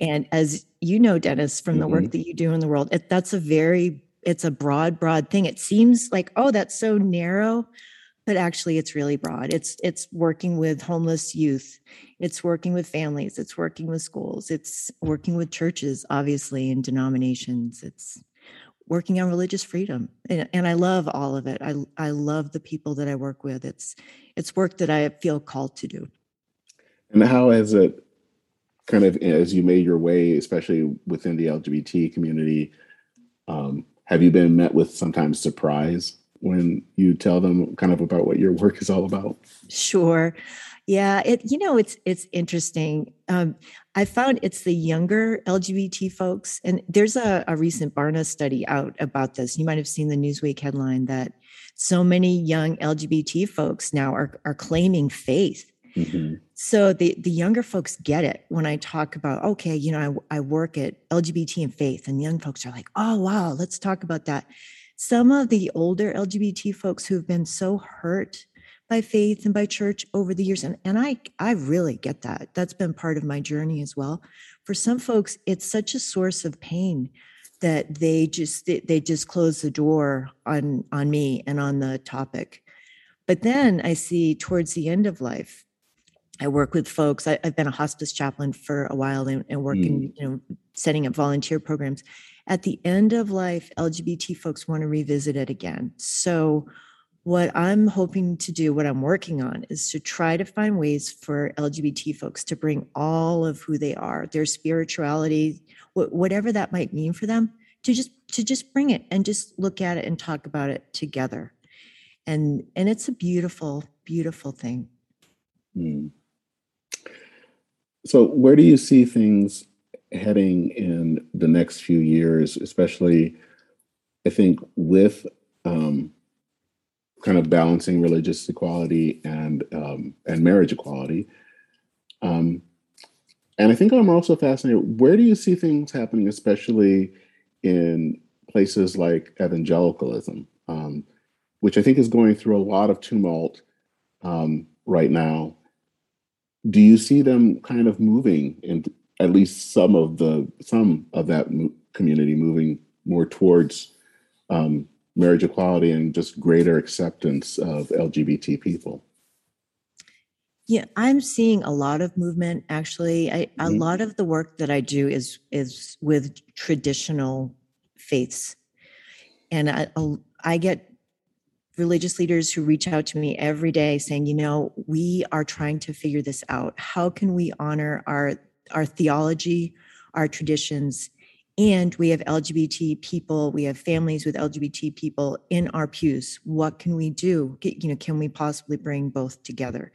and 0.00 0.26
as 0.32 0.66
you 0.80 0.98
know, 0.98 1.18
Dennis, 1.18 1.60
from 1.60 1.78
the 1.78 1.84
mm-hmm. 1.84 1.92
work 1.92 2.10
that 2.12 2.26
you 2.26 2.34
do 2.34 2.52
in 2.52 2.60
the 2.60 2.68
world, 2.68 2.88
it, 2.92 3.08
that's 3.08 3.32
a 3.32 3.40
very 3.40 4.02
it's 4.22 4.44
a 4.44 4.50
broad, 4.50 5.00
broad 5.00 5.30
thing. 5.30 5.46
It 5.46 5.58
seems 5.58 6.10
like 6.12 6.30
oh, 6.36 6.50
that's 6.50 6.78
so 6.78 6.98
narrow, 6.98 7.66
but 8.30 8.36
actually, 8.36 8.78
it's 8.78 8.94
really 8.94 9.16
broad. 9.16 9.52
It's 9.52 9.76
it's 9.82 10.06
working 10.12 10.56
with 10.56 10.80
homeless 10.80 11.34
youth, 11.34 11.80
it's 12.20 12.44
working 12.44 12.72
with 12.72 12.86
families, 12.86 13.40
it's 13.40 13.58
working 13.58 13.88
with 13.88 14.02
schools, 14.02 14.52
it's 14.52 14.88
working 15.02 15.34
with 15.34 15.50
churches, 15.50 16.06
obviously, 16.10 16.70
and 16.70 16.84
denominations. 16.84 17.82
It's 17.82 18.22
working 18.86 19.20
on 19.20 19.28
religious 19.28 19.64
freedom. 19.64 20.10
And, 20.28 20.48
and, 20.52 20.68
i 20.68 20.74
love 20.74 21.08
all 21.12 21.34
of 21.34 21.48
it. 21.48 21.60
I, 21.60 21.74
I 21.98 22.10
love 22.10 22.52
the 22.52 22.60
people 22.60 22.94
that 22.94 23.08
i 23.08 23.16
work 23.16 23.42
with. 23.42 23.64
It's 23.64 23.96
it's 24.36 24.54
work 24.54 24.78
that 24.78 24.90
i 24.90 25.08
feel 25.08 25.40
called 25.40 25.74
to 25.78 25.88
do. 25.88 26.08
And 27.10 27.24
how 27.24 27.50
has 27.50 27.74
it 27.74 28.00
kind 28.86 29.02
of 29.02 29.16
as 29.16 29.52
you 29.52 29.64
made 29.64 29.84
your 29.84 29.98
way 29.98 30.36
especially 30.36 30.96
within 31.04 31.36
the 31.36 31.46
lgbt 31.46 32.14
community 32.14 32.70
um, 33.48 33.86
have 34.04 34.22
you 34.22 34.30
been 34.30 34.54
met 34.54 34.72
with 34.72 34.94
sometimes 34.94 35.40
surprise 35.40 36.19
when 36.40 36.82
you 36.96 37.14
tell 37.14 37.40
them 37.40 37.74
kind 37.76 37.92
of 37.92 38.00
about 38.00 38.26
what 38.26 38.38
your 38.38 38.52
work 38.52 38.80
is 38.82 38.90
all 38.90 39.04
about 39.04 39.36
sure 39.68 40.34
yeah, 40.90 41.22
it 41.24 41.42
you 41.44 41.56
know 41.56 41.76
it's 41.76 41.96
it's 42.04 42.26
interesting. 42.32 43.12
Um, 43.28 43.54
I 43.94 44.04
found 44.04 44.40
it's 44.42 44.64
the 44.64 44.74
younger 44.74 45.40
LGBT 45.46 46.12
folks, 46.12 46.60
and 46.64 46.82
there's 46.88 47.14
a, 47.14 47.44
a 47.46 47.56
recent 47.56 47.94
Barna 47.94 48.26
study 48.26 48.66
out 48.66 48.96
about 48.98 49.34
this. 49.36 49.56
You 49.56 49.64
might 49.64 49.78
have 49.78 49.86
seen 49.86 50.08
the 50.08 50.16
Newsweek 50.16 50.58
headline 50.58 51.04
that 51.06 51.30
so 51.76 52.02
many 52.02 52.40
young 52.40 52.76
LGBT 52.78 53.48
folks 53.48 53.92
now 53.92 54.12
are 54.12 54.40
are 54.44 54.52
claiming 54.52 55.08
faith. 55.10 55.70
Mm-hmm. 55.96 56.34
So 56.54 56.92
the 56.92 57.14
the 57.18 57.30
younger 57.30 57.62
folks 57.62 57.96
get 58.02 58.24
it 58.24 58.44
when 58.48 58.66
I 58.66 58.74
talk 58.74 59.14
about 59.14 59.44
okay, 59.44 59.76
you 59.76 59.92
know, 59.92 60.20
I, 60.30 60.38
I 60.38 60.40
work 60.40 60.76
at 60.76 61.08
LGBT 61.10 61.62
and 61.62 61.72
faith, 61.72 62.08
and 62.08 62.20
young 62.20 62.40
folks 62.40 62.66
are 62.66 62.72
like, 62.72 62.88
oh 62.96 63.16
wow, 63.16 63.52
let's 63.52 63.78
talk 63.78 64.02
about 64.02 64.24
that. 64.24 64.44
Some 65.02 65.32
of 65.32 65.48
the 65.48 65.70
older 65.74 66.12
LGBT 66.12 66.74
folks 66.74 67.06
who 67.06 67.14
have 67.14 67.26
been 67.26 67.46
so 67.46 67.78
hurt 67.78 68.44
by 68.86 69.00
faith 69.00 69.46
and 69.46 69.54
by 69.54 69.64
church 69.64 70.04
over 70.12 70.34
the 70.34 70.44
years 70.44 70.62
and, 70.62 70.76
and 70.84 70.98
i 70.98 71.16
i 71.38 71.52
really 71.52 71.96
get 71.96 72.20
that. 72.20 72.50
That's 72.52 72.74
been 72.74 72.92
part 72.92 73.16
of 73.16 73.24
my 73.24 73.40
journey 73.40 73.80
as 73.80 73.96
well. 73.96 74.20
For 74.64 74.74
some 74.74 74.98
folks 74.98 75.38
it's 75.46 75.64
such 75.64 75.94
a 75.94 75.98
source 75.98 76.44
of 76.44 76.60
pain 76.60 77.08
that 77.62 77.94
they 77.94 78.26
just 78.26 78.66
they 78.66 79.00
just 79.00 79.26
close 79.26 79.62
the 79.62 79.70
door 79.70 80.28
on 80.44 80.84
on 80.92 81.08
me 81.08 81.44
and 81.46 81.58
on 81.58 81.78
the 81.78 81.96
topic. 82.00 82.62
But 83.26 83.40
then 83.40 83.80
i 83.82 83.94
see 83.94 84.34
towards 84.34 84.74
the 84.74 84.90
end 84.90 85.06
of 85.06 85.22
life 85.22 85.64
i 86.40 86.46
work 86.46 86.74
with 86.74 86.86
folks. 86.86 87.26
I, 87.26 87.38
have 87.42 87.56
been 87.56 87.66
a 87.66 87.70
hospice 87.70 88.12
chaplain 88.12 88.52
for 88.52 88.84
a 88.88 88.94
while 88.94 89.28
and, 89.28 89.46
and 89.48 89.64
working 89.64 90.00
mm. 90.00 90.12
you 90.14 90.28
know 90.28 90.40
setting 90.74 91.06
up 91.06 91.14
volunteer 91.14 91.58
programs 91.58 92.04
at 92.50 92.64
the 92.64 92.78
end 92.84 93.14
of 93.14 93.30
life 93.30 93.70
lgbt 93.78 94.36
folks 94.36 94.68
want 94.68 94.82
to 94.82 94.88
revisit 94.88 95.36
it 95.36 95.48
again. 95.48 95.92
So 95.96 96.66
what 97.22 97.54
I'm 97.54 97.86
hoping 97.86 98.38
to 98.38 98.52
do, 98.52 98.72
what 98.72 98.86
I'm 98.86 99.02
working 99.02 99.42
on, 99.42 99.64
is 99.68 99.90
to 99.90 100.00
try 100.00 100.36
to 100.36 100.44
find 100.44 100.78
ways 100.78 101.12
for 101.12 101.52
LGBT 101.58 102.16
folks 102.16 102.42
to 102.44 102.56
bring 102.56 102.86
all 102.94 103.44
of 103.44 103.60
who 103.60 103.76
they 103.76 103.94
are, 103.94 104.26
their 104.26 104.46
spirituality, 104.46 105.60
whatever 105.94 106.50
that 106.50 106.72
might 106.72 106.94
mean 106.94 107.12
for 107.12 107.26
them, 107.26 107.52
to 107.82 107.92
just 107.92 108.10
to 108.32 108.42
just 108.42 108.72
bring 108.72 108.90
it 108.90 109.04
and 109.10 109.24
just 109.24 109.58
look 109.58 109.80
at 109.80 109.98
it 109.98 110.04
and 110.04 110.18
talk 110.18 110.46
about 110.46 110.70
it 110.70 110.92
together. 110.92 111.52
And 112.26 112.66
and 112.74 112.88
it's 112.88 113.08
a 113.08 113.12
beautiful 113.12 113.84
beautiful 114.04 114.52
thing. 114.52 114.88
Mm. 115.76 116.10
so 118.04 118.24
where 118.24 118.56
do 118.56 118.64
you 118.64 118.76
see 118.76 119.04
things 119.04 119.64
heading 120.12 120.70
in 120.70 121.26
the 121.34 121.48
next 121.48 121.80
few 121.80 121.98
years 121.98 122.56
especially 122.56 123.34
i 124.26 124.30
think 124.30 124.58
with 124.76 125.26
um, 125.64 126.10
kind 127.22 127.38
of 127.38 127.50
balancing 127.50 128.00
religious 128.00 128.48
equality 128.48 129.20
and 129.24 129.64
um, 129.72 130.14
and 130.26 130.42
marriage 130.42 130.72
equality 130.72 131.28
um, 132.22 132.62
and 133.58 133.70
i 133.70 133.74
think 133.74 133.92
i'm 133.92 134.08
also 134.08 134.34
fascinated 134.34 135.00
where 135.00 135.16
do 135.16 135.22
you 135.22 135.34
see 135.34 135.54
things 135.54 135.92
happening 135.92 136.28
especially 136.28 137.12
in 137.62 138.20
places 138.50 138.96
like 138.96 139.32
evangelicalism, 139.40 140.46
um, 140.68 141.04
which 141.60 141.78
I 141.78 141.82
think 141.82 141.98
is 141.98 142.08
going 142.08 142.34
through 142.34 142.56
a 142.56 142.62
lot 142.62 142.90
of 142.90 143.00
tumult 143.00 143.62
um, 144.22 144.66
right 144.86 145.10
now. 145.10 145.56
Do 146.68 146.80
you 146.80 146.98
see 146.98 147.22
them 147.22 147.60
kind 147.62 147.88
of 147.88 148.00
moving 148.00 148.58
in 148.62 148.84
at 149.20 149.30
least 149.30 149.72
some 149.72 149.94
of 149.94 150.16
the 150.16 150.50
some 150.60 151.06
of 151.12 151.26
that 151.28 151.46
community 151.92 152.34
moving 152.34 152.78
more 153.04 153.26
towards 153.26 153.92
um, 154.48 154.88
marriage 155.14 155.44
equality 155.44 155.92
and 155.92 156.14
just 156.14 156.40
greater 156.40 156.78
acceptance 156.78 157.58
of 157.58 157.88
LGBT 157.88 158.60
people? 158.60 159.04
Yeah, 160.66 160.86
I'm 160.96 161.20
seeing 161.20 161.62
a 161.62 161.70
lot 161.70 162.00
of 162.00 162.16
movement. 162.16 162.64
Actually, 162.68 163.30
I, 163.30 163.46
mm-hmm. 163.46 163.60
a 163.60 163.70
lot 163.70 164.00
of 164.00 164.16
the 164.16 164.24
work 164.24 164.58
that 164.58 164.70
I 164.70 164.80
do 164.80 165.06
is 165.06 165.38
is 165.50 165.98
with 166.00 166.34
traditional 166.54 167.54
faiths. 167.98 168.56
And 169.52 169.68
I, 169.68 169.88
I 170.44 170.58
get 170.58 170.92
religious 171.76 172.18
leaders 172.18 172.52
who 172.52 172.62
reach 172.62 172.86
out 172.86 173.06
to 173.06 173.18
me 173.18 173.36
every 173.36 173.72
day 173.72 173.98
saying, 173.98 174.26
you 174.26 174.34
know, 174.34 174.72
we 174.86 175.24
are 175.32 175.44
trying 175.44 175.80
to 175.80 175.92
figure 175.92 176.22
this 176.22 176.44
out. 176.48 176.74
How 176.76 177.10
can 177.10 177.34
we 177.34 177.52
honor 177.58 178.04
our 178.06 178.38
our 178.72 178.86
theology, 178.86 179.74
our 180.14 180.28
traditions, 180.28 181.10
and 181.58 181.94
we 181.96 182.08
have 182.08 182.20
LGBT 182.20 183.02
people, 183.02 183.52
we 183.52 183.64
have 183.64 183.76
families 183.76 184.24
with 184.24 184.34
LGBT 184.34 184.94
people 184.96 185.36
in 185.50 185.68
our 185.68 185.86
pews. 185.86 186.40
What 186.44 186.78
can 186.78 186.96
we 186.96 187.10
do? 187.10 187.58
You 187.62 187.90
know, 187.90 187.96
can 187.96 188.18
we 188.18 188.28
possibly 188.28 188.78
bring 188.78 189.10
both 189.10 189.42
together? 189.42 189.92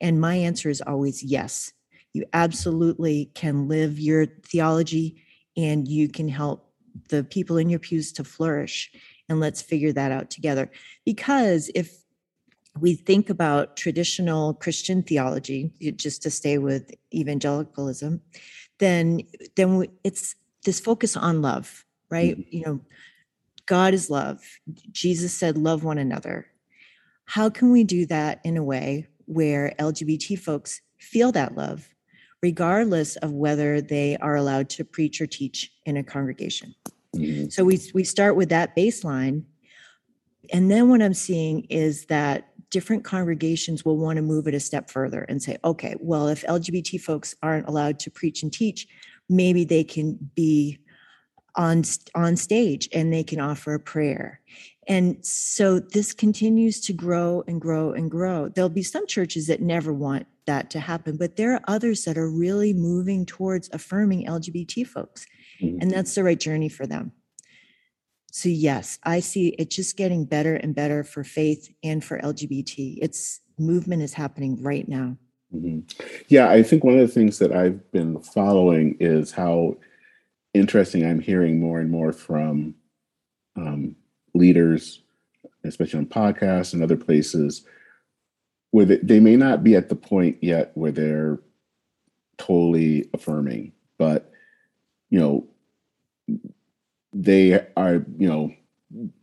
And 0.00 0.20
my 0.20 0.34
answer 0.34 0.70
is 0.70 0.80
always 0.80 1.22
yes. 1.22 1.72
You 2.14 2.24
absolutely 2.32 3.30
can 3.34 3.68
live 3.68 3.98
your 3.98 4.26
theology 4.26 5.22
and 5.56 5.86
you 5.86 6.08
can 6.08 6.28
help 6.28 6.72
the 7.08 7.24
people 7.24 7.58
in 7.58 7.70
your 7.70 7.80
pews 7.80 8.12
to 8.14 8.24
flourish 8.24 8.90
and 9.28 9.40
let's 9.40 9.62
figure 9.62 9.92
that 9.92 10.12
out 10.12 10.30
together 10.30 10.70
because 11.04 11.70
if 11.74 12.03
we 12.80 12.94
think 12.94 13.30
about 13.30 13.76
traditional 13.76 14.54
christian 14.54 15.02
theology 15.02 15.72
just 15.96 16.22
to 16.22 16.30
stay 16.30 16.58
with 16.58 16.90
evangelicalism 17.12 18.20
then 18.78 19.20
then 19.56 19.86
it's 20.02 20.34
this 20.64 20.80
focus 20.80 21.16
on 21.16 21.42
love 21.42 21.84
right 22.10 22.38
mm-hmm. 22.38 22.56
you 22.56 22.64
know 22.64 22.80
god 23.66 23.94
is 23.94 24.10
love 24.10 24.40
jesus 24.90 25.32
said 25.32 25.56
love 25.56 25.84
one 25.84 25.98
another 25.98 26.46
how 27.26 27.48
can 27.48 27.70
we 27.70 27.84
do 27.84 28.04
that 28.06 28.40
in 28.44 28.56
a 28.56 28.62
way 28.62 29.06
where 29.26 29.74
lgbt 29.78 30.38
folks 30.38 30.80
feel 30.98 31.32
that 31.32 31.54
love 31.54 31.88
regardless 32.44 33.16
of 33.16 33.32
whether 33.32 33.80
they 33.80 34.18
are 34.18 34.36
allowed 34.36 34.68
to 34.68 34.84
preach 34.84 35.18
or 35.18 35.26
teach 35.26 35.72
in 35.86 35.96
a 35.96 36.04
congregation. 36.04 36.74
Mm-hmm. 37.16 37.48
So 37.48 37.64
we 37.64 37.80
we 37.94 38.04
start 38.04 38.36
with 38.36 38.50
that 38.50 38.76
baseline. 38.76 39.44
And 40.52 40.70
then 40.70 40.90
what 40.90 41.00
I'm 41.00 41.14
seeing 41.14 41.60
is 41.70 42.04
that 42.06 42.50
different 42.74 43.04
congregations 43.04 43.84
will 43.84 43.96
want 43.96 44.16
to 44.16 44.22
move 44.22 44.46
it 44.48 44.54
a 44.54 44.60
step 44.60 44.90
further 44.90 45.22
and 45.22 45.40
say, 45.40 45.56
okay, 45.64 45.94
well, 46.00 46.26
if 46.28 46.42
LGBT 46.42 47.00
folks 47.00 47.34
aren't 47.40 47.68
allowed 47.68 48.00
to 48.00 48.10
preach 48.10 48.42
and 48.42 48.52
teach, 48.52 48.86
maybe 49.28 49.64
they 49.64 49.84
can 49.84 50.18
be 50.34 50.78
on 51.56 51.84
on 52.16 52.36
stage 52.36 52.88
and 52.92 53.12
they 53.12 53.22
can 53.22 53.40
offer 53.40 53.74
a 53.74 53.78
prayer 53.78 54.40
and 54.86 55.24
so 55.24 55.78
this 55.78 56.12
continues 56.12 56.80
to 56.82 56.92
grow 56.92 57.42
and 57.46 57.60
grow 57.60 57.92
and 57.92 58.10
grow. 58.10 58.48
There'll 58.48 58.68
be 58.68 58.82
some 58.82 59.06
churches 59.06 59.46
that 59.46 59.60
never 59.60 59.92
want 59.92 60.26
that 60.46 60.70
to 60.70 60.80
happen, 60.80 61.16
but 61.16 61.36
there 61.36 61.54
are 61.54 61.60
others 61.66 62.04
that 62.04 62.18
are 62.18 62.30
really 62.30 62.74
moving 62.74 63.24
towards 63.24 63.70
affirming 63.72 64.26
LGBT 64.26 64.86
folks. 64.86 65.26
Mm-hmm. 65.62 65.78
And 65.80 65.90
that's 65.90 66.14
the 66.14 66.24
right 66.24 66.38
journey 66.38 66.68
for 66.68 66.86
them. 66.86 67.12
So, 68.36 68.48
yes, 68.48 68.98
I 69.04 69.20
see 69.20 69.50
it 69.60 69.70
just 69.70 69.96
getting 69.96 70.24
better 70.24 70.56
and 70.56 70.74
better 70.74 71.04
for 71.04 71.22
faith 71.22 71.72
and 71.84 72.02
for 72.02 72.18
LGBT. 72.18 72.98
It's 73.00 73.38
movement 73.60 74.02
is 74.02 74.12
happening 74.12 74.60
right 74.60 74.88
now. 74.88 75.16
Mm-hmm. 75.54 75.82
Yeah, 76.26 76.50
I 76.50 76.64
think 76.64 76.82
one 76.82 76.94
of 76.94 77.00
the 77.00 77.14
things 77.14 77.38
that 77.38 77.52
I've 77.52 77.88
been 77.92 78.18
following 78.18 78.96
is 78.98 79.30
how 79.30 79.76
interesting 80.52 81.06
I'm 81.06 81.20
hearing 81.20 81.60
more 81.60 81.78
and 81.78 81.92
more 81.92 82.12
from 82.12 82.74
um, 83.54 83.94
leaders, 84.34 85.00
especially 85.62 86.00
on 86.00 86.06
podcasts 86.06 86.74
and 86.74 86.82
other 86.82 86.96
places, 86.96 87.64
where 88.72 88.84
they, 88.84 88.96
they 88.96 89.20
may 89.20 89.36
not 89.36 89.62
be 89.62 89.76
at 89.76 89.90
the 89.90 89.94
point 89.94 90.38
yet 90.42 90.72
where 90.74 90.90
they're 90.90 91.38
totally 92.36 93.08
affirming, 93.14 93.70
but 93.96 94.32
you 95.08 95.20
know, 95.20 95.46
they 97.24 97.66
are, 97.76 98.04
you 98.16 98.28
know, 98.28 98.52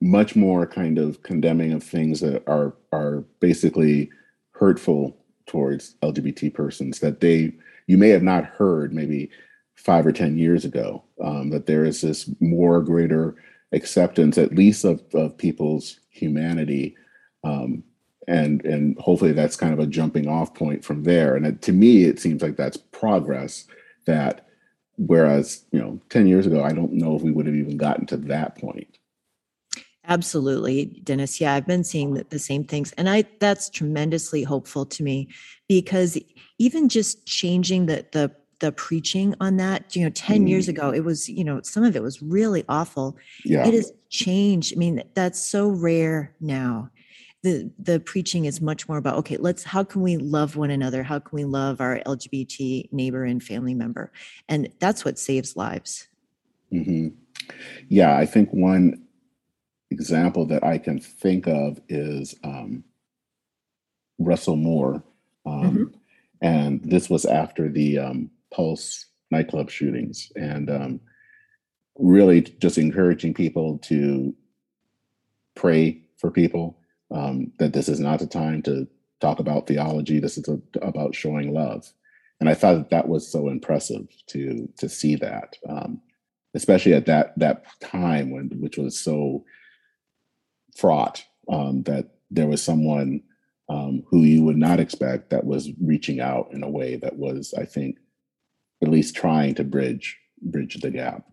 much 0.01 0.35
more 0.35 0.67
kind 0.67 0.97
of 0.97 1.23
condemning 1.23 1.71
of 1.71 1.83
things 1.83 2.19
that 2.19 2.43
are 2.47 2.73
are 2.91 3.23
basically 3.39 4.09
hurtful 4.51 5.17
towards 5.45 5.95
LGBT 6.01 6.53
persons 6.53 6.99
that 6.99 7.21
they 7.21 7.53
you 7.87 7.97
may 7.97 8.09
have 8.09 8.23
not 8.23 8.45
heard 8.45 8.93
maybe 8.93 9.29
five 9.75 10.05
or 10.05 10.11
ten 10.11 10.37
years 10.37 10.65
ago 10.65 11.03
um, 11.23 11.49
that 11.49 11.65
there 11.65 11.85
is 11.85 12.01
this 12.01 12.29
more 12.39 12.81
greater 12.81 13.35
acceptance, 13.71 14.37
at 14.37 14.55
least 14.55 14.83
of, 14.83 15.01
of 15.13 15.37
people's 15.37 15.99
humanity. 16.09 16.95
Um, 17.43 17.83
and 18.27 18.63
and 18.65 18.97
hopefully 18.99 19.31
that's 19.31 19.55
kind 19.55 19.73
of 19.73 19.79
a 19.79 19.87
jumping 19.87 20.27
off 20.27 20.53
point 20.53 20.85
from 20.85 21.03
there. 21.03 21.35
And 21.35 21.45
it, 21.45 21.61
to 21.63 21.71
me, 21.71 22.03
it 22.03 22.19
seems 22.19 22.41
like 22.41 22.55
that's 22.55 22.77
progress. 22.77 23.65
That 24.05 24.47
whereas 25.05 25.63
you 25.71 25.79
know, 25.79 25.99
ten 26.09 26.27
years 26.27 26.45
ago, 26.45 26.63
I 26.63 26.73
don't 26.73 26.93
know 26.93 27.15
if 27.15 27.21
we 27.21 27.31
would 27.31 27.45
have 27.45 27.55
even 27.55 27.77
gotten 27.77 28.05
to 28.07 28.17
that 28.17 28.57
point. 28.57 28.87
Absolutely, 30.07 30.85
Dennis. 31.03 31.39
Yeah, 31.39 31.53
I've 31.53 31.67
been 31.67 31.83
seeing 31.83 32.15
the, 32.15 32.25
the 32.29 32.39
same 32.39 32.63
things, 32.63 32.91
and 32.93 33.09
I 33.09 33.23
that's 33.39 33.69
tremendously 33.69 34.43
hopeful 34.43 34.85
to 34.87 35.03
me 35.03 35.27
because 35.67 36.17
even 36.57 36.89
just 36.89 37.25
changing 37.25 37.85
the 37.85 38.05
the 38.11 38.31
the 38.61 38.71
preaching 38.71 39.33
on 39.41 39.57
that 39.57 39.95
you 39.95 40.03
know 40.03 40.11
10 40.11 40.45
mm. 40.45 40.49
years 40.49 40.67
ago 40.67 40.91
it 40.91 41.03
was 41.03 41.27
you 41.27 41.43
know 41.43 41.59
some 41.63 41.83
of 41.83 41.95
it 41.95 42.03
was 42.03 42.21
really 42.21 42.63
awful 42.69 43.17
yeah. 43.43 43.65
it 43.65 43.73
has 43.73 43.91
changed 44.09 44.71
i 44.75 44.77
mean 44.77 45.03
that's 45.15 45.43
so 45.43 45.67
rare 45.67 46.31
now 46.39 46.87
the 47.43 47.71
the 47.79 47.99
preaching 47.99 48.45
is 48.45 48.61
much 48.61 48.87
more 48.87 48.97
about 48.97 49.15
okay 49.15 49.37
let's 49.37 49.63
how 49.63 49.83
can 49.83 50.01
we 50.01 50.17
love 50.17 50.55
one 50.55 50.71
another 50.71 51.03
how 51.03 51.19
can 51.19 51.35
we 51.35 51.43
love 51.43 51.81
our 51.81 51.99
lgbt 52.05 52.91
neighbor 52.91 53.23
and 53.23 53.43
family 53.43 53.73
member 53.73 54.11
and 54.47 54.69
that's 54.79 55.03
what 55.03 55.17
saves 55.17 55.55
lives 55.55 56.07
mm-hmm. 56.71 57.07
yeah 57.89 58.15
i 58.17 58.25
think 58.25 58.49
one 58.51 59.01
example 59.89 60.45
that 60.45 60.63
i 60.63 60.77
can 60.77 60.99
think 60.99 61.47
of 61.47 61.79
is 61.89 62.35
um, 62.43 62.83
russell 64.19 64.55
moore 64.55 65.03
um, 65.45 65.61
mm-hmm. 65.63 65.83
and 66.41 66.83
this 66.83 67.09
was 67.09 67.25
after 67.25 67.69
the 67.69 67.97
um, 67.97 68.29
Pulse 68.51 69.05
nightclub 69.31 69.69
shootings, 69.69 70.31
and 70.35 70.69
um, 70.69 70.99
really 71.97 72.41
just 72.41 72.77
encouraging 72.77 73.33
people 73.33 73.79
to 73.79 74.35
pray 75.55 76.01
for 76.17 76.29
people. 76.29 76.77
Um, 77.13 77.51
that 77.59 77.73
this 77.73 77.89
is 77.89 77.99
not 77.99 78.19
the 78.19 78.27
time 78.27 78.61
to 78.63 78.87
talk 79.19 79.39
about 79.39 79.67
theology. 79.67 80.19
This 80.19 80.37
is 80.37 80.47
a, 80.47 80.59
about 80.81 81.13
showing 81.13 81.53
love, 81.53 81.91
and 82.39 82.49
I 82.49 82.53
thought 82.53 82.75
that 82.75 82.89
that 82.91 83.07
was 83.07 83.29
so 83.29 83.49
impressive 83.49 84.07
to 84.27 84.69
to 84.77 84.87
see 84.87 85.15
that, 85.15 85.57
um, 85.67 86.01
especially 86.53 86.93
at 86.93 87.05
that 87.07 87.37
that 87.37 87.65
time 87.81 88.31
when 88.31 88.49
which 88.59 88.77
was 88.77 88.99
so 88.99 89.43
fraught 90.75 91.23
um, 91.51 91.83
that 91.83 92.09
there 92.29 92.47
was 92.47 92.63
someone 92.63 93.21
um, 93.69 94.03
who 94.07 94.23
you 94.23 94.43
would 94.43 94.57
not 94.57 94.79
expect 94.79 95.29
that 95.29 95.45
was 95.45 95.69
reaching 95.81 96.19
out 96.19 96.49
in 96.51 96.63
a 96.63 96.69
way 96.69 96.97
that 96.97 97.17
was, 97.17 97.53
I 97.57 97.65
think, 97.65 97.97
at 98.81 98.89
least 98.89 99.15
trying 99.15 99.55
to 99.55 99.63
bridge 99.63 100.17
bridge 100.41 100.75
the 100.81 100.89
gap 100.89 101.25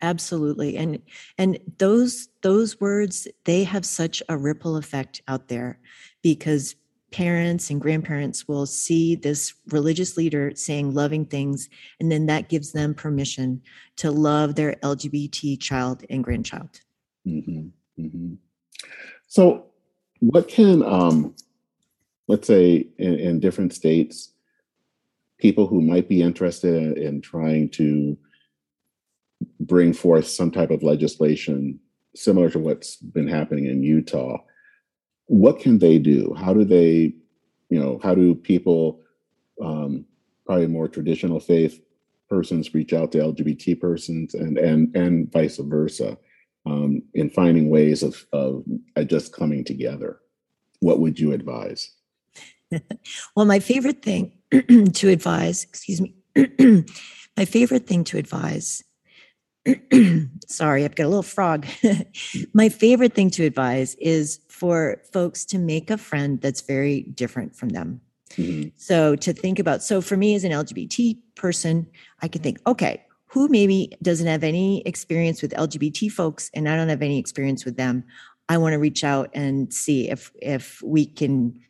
absolutely 0.00 0.76
and 0.76 1.00
and 1.38 1.58
those 1.78 2.28
those 2.42 2.80
words 2.80 3.26
they 3.44 3.64
have 3.64 3.84
such 3.84 4.22
a 4.28 4.36
ripple 4.36 4.76
effect 4.76 5.20
out 5.26 5.48
there 5.48 5.78
because 6.22 6.76
parents 7.10 7.70
and 7.70 7.80
grandparents 7.80 8.46
will 8.46 8.66
see 8.66 9.14
this 9.14 9.54
religious 9.68 10.16
leader 10.16 10.52
saying 10.54 10.92
loving 10.92 11.24
things, 11.24 11.68
and 12.00 12.12
then 12.12 12.26
that 12.26 12.48
gives 12.48 12.72
them 12.72 12.94
permission 12.94 13.62
to 13.96 14.10
love 14.10 14.54
their 14.54 14.74
LGBT 14.82 15.58
child 15.60 16.04
and 16.10 16.22
grandchild. 16.22 16.80
Mm-hmm. 17.26 17.68
Mm-hmm. 18.02 18.34
So, 19.26 19.66
what 20.20 20.48
can, 20.48 20.82
um, 20.82 21.34
let's 22.26 22.46
say, 22.46 22.88
in, 22.98 23.14
in, 23.14 23.40
different 23.40 23.72
states, 23.72 24.32
people 25.38 25.66
who 25.66 25.80
might 25.80 26.08
be 26.08 26.22
interested 26.22 26.74
in, 26.74 27.02
in 27.02 27.20
trying 27.20 27.68
to 27.70 28.18
bring 29.60 29.92
forth 29.92 30.26
some 30.26 30.50
type 30.50 30.70
of 30.70 30.82
legislation 30.82 31.78
similar 32.14 32.50
to 32.50 32.58
what's 32.58 32.96
been 32.96 33.28
happening 33.28 33.66
in 33.66 33.82
Utah, 33.82 34.38
what 35.26 35.60
can 35.60 35.78
they 35.78 35.98
do? 35.98 36.34
How 36.34 36.54
do 36.54 36.64
they, 36.64 37.14
you 37.68 37.78
know, 37.78 38.00
how 38.02 38.14
do 38.14 38.34
people, 38.34 39.00
um, 39.62 40.04
probably 40.46 40.66
more 40.66 40.88
traditional 40.88 41.40
faith 41.40 41.80
persons 42.30 42.74
reach 42.74 42.92
out 42.92 43.12
to 43.12 43.18
LGBT 43.18 43.80
persons 43.80 44.34
and 44.34 44.58
and 44.58 44.94
and 44.94 45.30
vice 45.32 45.56
versa? 45.58 46.16
um, 46.68 47.02
in 47.14 47.30
finding 47.30 47.70
ways 47.70 48.02
of, 48.02 48.26
of 48.32 48.64
just 49.06 49.32
coming 49.32 49.64
together. 49.64 50.20
What 50.80 51.00
would 51.00 51.18
you 51.18 51.32
advise? 51.32 51.90
well, 52.70 52.80
my 53.46 53.58
favorite 53.58 54.02
thing 54.02 54.32
to 54.50 55.08
advise, 55.08 55.64
excuse 55.64 56.00
me, 56.00 56.14
my 57.36 57.44
favorite 57.44 57.86
thing 57.86 58.04
to 58.04 58.18
advise, 58.18 58.82
sorry, 60.46 60.84
I've 60.84 60.94
got 60.94 61.04
a 61.04 61.08
little 61.08 61.22
frog. 61.22 61.66
my 62.52 62.68
favorite 62.68 63.14
thing 63.14 63.30
to 63.30 63.44
advise 63.44 63.94
is 63.96 64.40
for 64.48 65.02
folks 65.12 65.44
to 65.46 65.58
make 65.58 65.90
a 65.90 65.98
friend 65.98 66.40
that's 66.40 66.60
very 66.60 67.02
different 67.02 67.56
from 67.56 67.70
them. 67.70 68.00
Mm-hmm. 68.30 68.68
So 68.76 69.16
to 69.16 69.32
think 69.32 69.58
about, 69.58 69.82
so 69.82 70.00
for 70.00 70.16
me 70.16 70.34
as 70.34 70.44
an 70.44 70.52
LGBT 70.52 71.18
person, 71.34 71.86
I 72.22 72.28
can 72.28 72.42
think, 72.42 72.58
okay, 72.66 73.02
who 73.26 73.48
maybe 73.48 73.92
doesn't 74.02 74.26
have 74.26 74.42
any 74.42 74.82
experience 74.82 75.42
with 75.42 75.52
LGBT 75.52 76.10
folks 76.10 76.50
and 76.54 76.68
I 76.68 76.76
don't 76.76 76.88
have 76.88 77.02
any 77.02 77.18
experience 77.18 77.64
with 77.64 77.76
them. 77.76 78.04
I 78.48 78.56
want 78.58 78.72
to 78.72 78.78
reach 78.78 79.04
out 79.04 79.30
and 79.34 79.72
see 79.72 80.08
if 80.08 80.32
if 80.40 80.82
we 80.82 81.04
can 81.04 81.60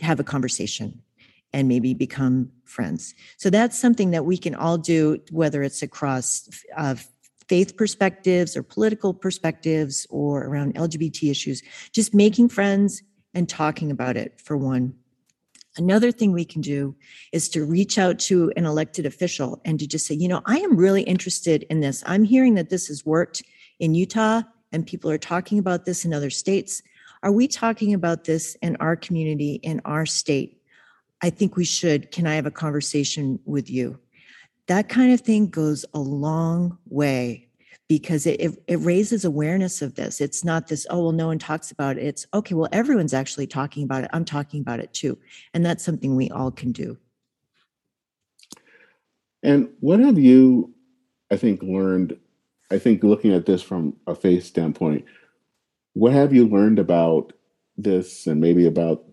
have 0.00 0.20
a 0.20 0.24
conversation 0.24 1.00
and 1.52 1.68
maybe 1.68 1.94
become 1.94 2.50
friends. 2.64 3.14
So 3.38 3.48
that's 3.48 3.78
something 3.78 4.10
that 4.10 4.26
we 4.26 4.36
can 4.36 4.54
all 4.54 4.76
do, 4.76 5.18
whether 5.30 5.62
it's 5.62 5.80
across 5.80 6.48
uh, 6.76 6.96
faith 7.48 7.76
perspectives 7.76 8.56
or 8.56 8.62
political 8.62 9.14
perspectives 9.14 10.06
or 10.10 10.44
around 10.44 10.74
LGBT 10.74 11.30
issues. 11.30 11.62
Just 11.92 12.14
making 12.14 12.48
friends 12.48 13.02
and 13.34 13.48
talking 13.48 13.90
about 13.90 14.16
it 14.16 14.40
for 14.40 14.56
one. 14.56 14.94
Another 15.76 16.10
thing 16.10 16.32
we 16.32 16.44
can 16.44 16.62
do 16.62 16.96
is 17.32 17.50
to 17.50 17.64
reach 17.64 17.98
out 17.98 18.18
to 18.20 18.50
an 18.56 18.64
elected 18.64 19.04
official 19.04 19.60
and 19.64 19.78
to 19.78 19.86
just 19.86 20.06
say, 20.06 20.14
you 20.14 20.26
know, 20.26 20.40
I 20.46 20.58
am 20.58 20.76
really 20.76 21.02
interested 21.02 21.64
in 21.68 21.80
this. 21.80 22.02
I'm 22.06 22.24
hearing 22.24 22.54
that 22.54 22.70
this 22.70 22.88
has 22.88 23.04
worked 23.04 23.42
in 23.78 23.94
Utah 23.94 24.42
and 24.72 24.86
people 24.86 25.10
are 25.10 25.18
talking 25.18 25.58
about 25.58 25.84
this 25.84 26.04
in 26.04 26.14
other 26.14 26.30
states. 26.30 26.82
Are 27.22 27.32
we 27.32 27.46
talking 27.46 27.92
about 27.92 28.24
this 28.24 28.56
in 28.62 28.76
our 28.76 28.96
community, 28.96 29.54
in 29.62 29.82
our 29.84 30.06
state? 30.06 30.62
I 31.22 31.30
think 31.30 31.56
we 31.56 31.64
should. 31.64 32.10
Can 32.10 32.26
I 32.26 32.34
have 32.34 32.46
a 32.46 32.50
conversation 32.50 33.38
with 33.44 33.70
you? 33.70 33.98
That 34.66 34.88
kind 34.88 35.12
of 35.12 35.20
thing 35.20 35.48
goes 35.48 35.84
a 35.94 35.98
long 35.98 36.78
way 36.88 37.46
because 37.88 38.26
it, 38.26 38.40
it, 38.40 38.62
it, 38.66 38.76
raises 38.76 39.24
awareness 39.24 39.80
of 39.80 39.94
this. 39.94 40.20
It's 40.20 40.44
not 40.44 40.66
this, 40.66 40.86
oh, 40.90 41.04
well, 41.04 41.12
no 41.12 41.28
one 41.28 41.38
talks 41.38 41.70
about 41.70 41.96
it. 41.98 42.04
It's 42.04 42.26
okay, 42.34 42.54
well, 42.54 42.68
everyone's 42.72 43.14
actually 43.14 43.46
talking 43.46 43.84
about 43.84 44.02
it. 44.02 44.10
I'm 44.12 44.24
talking 44.24 44.60
about 44.60 44.80
it 44.80 44.92
too. 44.92 45.16
And 45.54 45.64
that's 45.64 45.84
something 45.84 46.16
we 46.16 46.28
all 46.30 46.50
can 46.50 46.72
do. 46.72 46.98
And 49.42 49.68
what 49.78 50.00
have 50.00 50.18
you, 50.18 50.74
I 51.30 51.36
think, 51.36 51.62
learned? 51.62 52.18
I 52.72 52.78
think 52.78 53.04
looking 53.04 53.32
at 53.32 53.46
this 53.46 53.62
from 53.62 53.94
a 54.08 54.14
faith 54.16 54.44
standpoint, 54.44 55.04
what 55.92 56.12
have 56.12 56.34
you 56.34 56.48
learned 56.48 56.80
about 56.80 57.32
this 57.76 58.26
and 58.26 58.40
maybe 58.40 58.66
about 58.66 59.04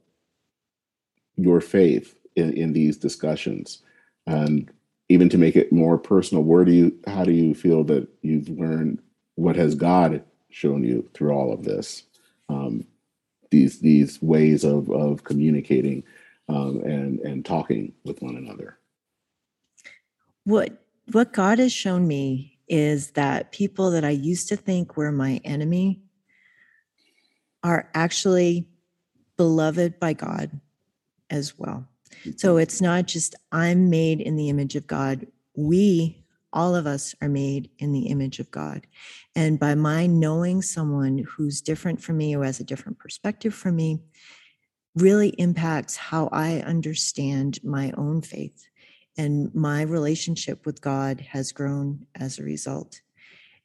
your 1.36 1.62
faith 1.62 2.16
in, 2.36 2.54
in 2.54 2.74
these 2.74 2.98
discussions? 2.98 3.84
And 4.26 4.72
even 5.10 5.30
to 5.30 5.38
make 5.38 5.56
it 5.56 5.72
more 5.72 5.98
personal 5.98 6.44
where 6.44 6.66
do 6.66 6.72
you 6.72 6.98
how 7.08 7.24
do 7.24 7.32
you 7.32 7.54
feel 7.54 7.84
that 7.84 8.08
you've 8.22 8.50
learned 8.50 9.02
what 9.36 9.56
has 9.56 9.76
god 9.76 10.24
shown 10.54 10.84
you 10.84 11.10
through 11.14 11.32
all 11.32 11.52
of 11.52 11.64
this? 11.64 12.04
Um, 12.50 12.86
these 13.52 13.80
these 13.80 14.22
ways 14.22 14.64
of 14.64 14.90
of 14.90 15.24
communicating 15.24 16.04
um, 16.50 16.82
and 16.84 17.20
and 17.20 17.46
talking 17.46 17.94
with 18.04 18.22
one 18.22 18.36
another. 18.36 18.78
What 20.46 20.82
what 21.12 21.34
god 21.34 21.60
has 21.60 21.74
shown 21.74 22.08
me 22.08 22.58
is 22.70 23.12
that 23.12 23.52
people 23.52 23.92
that 23.92 24.06
i 24.06 24.10
used 24.10 24.48
to 24.48 24.56
think 24.56 24.96
were 24.96 25.12
my 25.12 25.42
enemy 25.44 26.02
are 27.62 27.90
actually 27.94 28.66
beloved 29.36 30.00
by 30.00 30.14
god 30.14 30.62
as 31.30 31.60
well 31.60 31.86
so 32.36 32.54
mm-hmm. 32.54 32.62
it's 32.62 32.82
not 32.82 33.06
just 33.06 33.36
I'm 33.52 33.90
made 33.90 34.22
in 34.22 34.36
the 34.36 34.50
image 34.50 34.76
of 34.76 34.88
God. 34.88 35.28
We, 35.56 36.24
all 36.52 36.76
of 36.76 36.88
us, 36.88 37.16
are 37.22 37.30
made 37.30 37.70
in 37.80 37.92
the 37.92 38.08
image 38.08 38.40
of 38.40 38.52
God. 38.52 38.88
And 39.36 39.60
by 39.60 39.76
my 39.76 40.06
knowing 40.06 40.62
someone 40.62 41.20
who's 41.20 41.62
different 41.62 42.02
from 42.02 42.18
me 42.18 42.34
who 42.34 42.42
has 42.42 42.60
a 42.60 42.66
different 42.66 43.00
perspective 43.00 43.54
from 43.54 43.76
me, 43.76 44.00
really 44.96 45.30
impacts 45.30 45.98
how 45.98 46.30
I 46.32 46.60
understand 46.60 47.60
my 47.64 47.92
own 47.98 48.22
faith. 48.22 48.68
And 49.18 49.54
my 49.54 49.84
relationship 49.84 50.66
with 50.66 50.82
God 50.82 51.22
has 51.22 51.52
grown 51.52 52.06
as 52.16 52.40
a 52.40 52.44
result. 52.44 53.02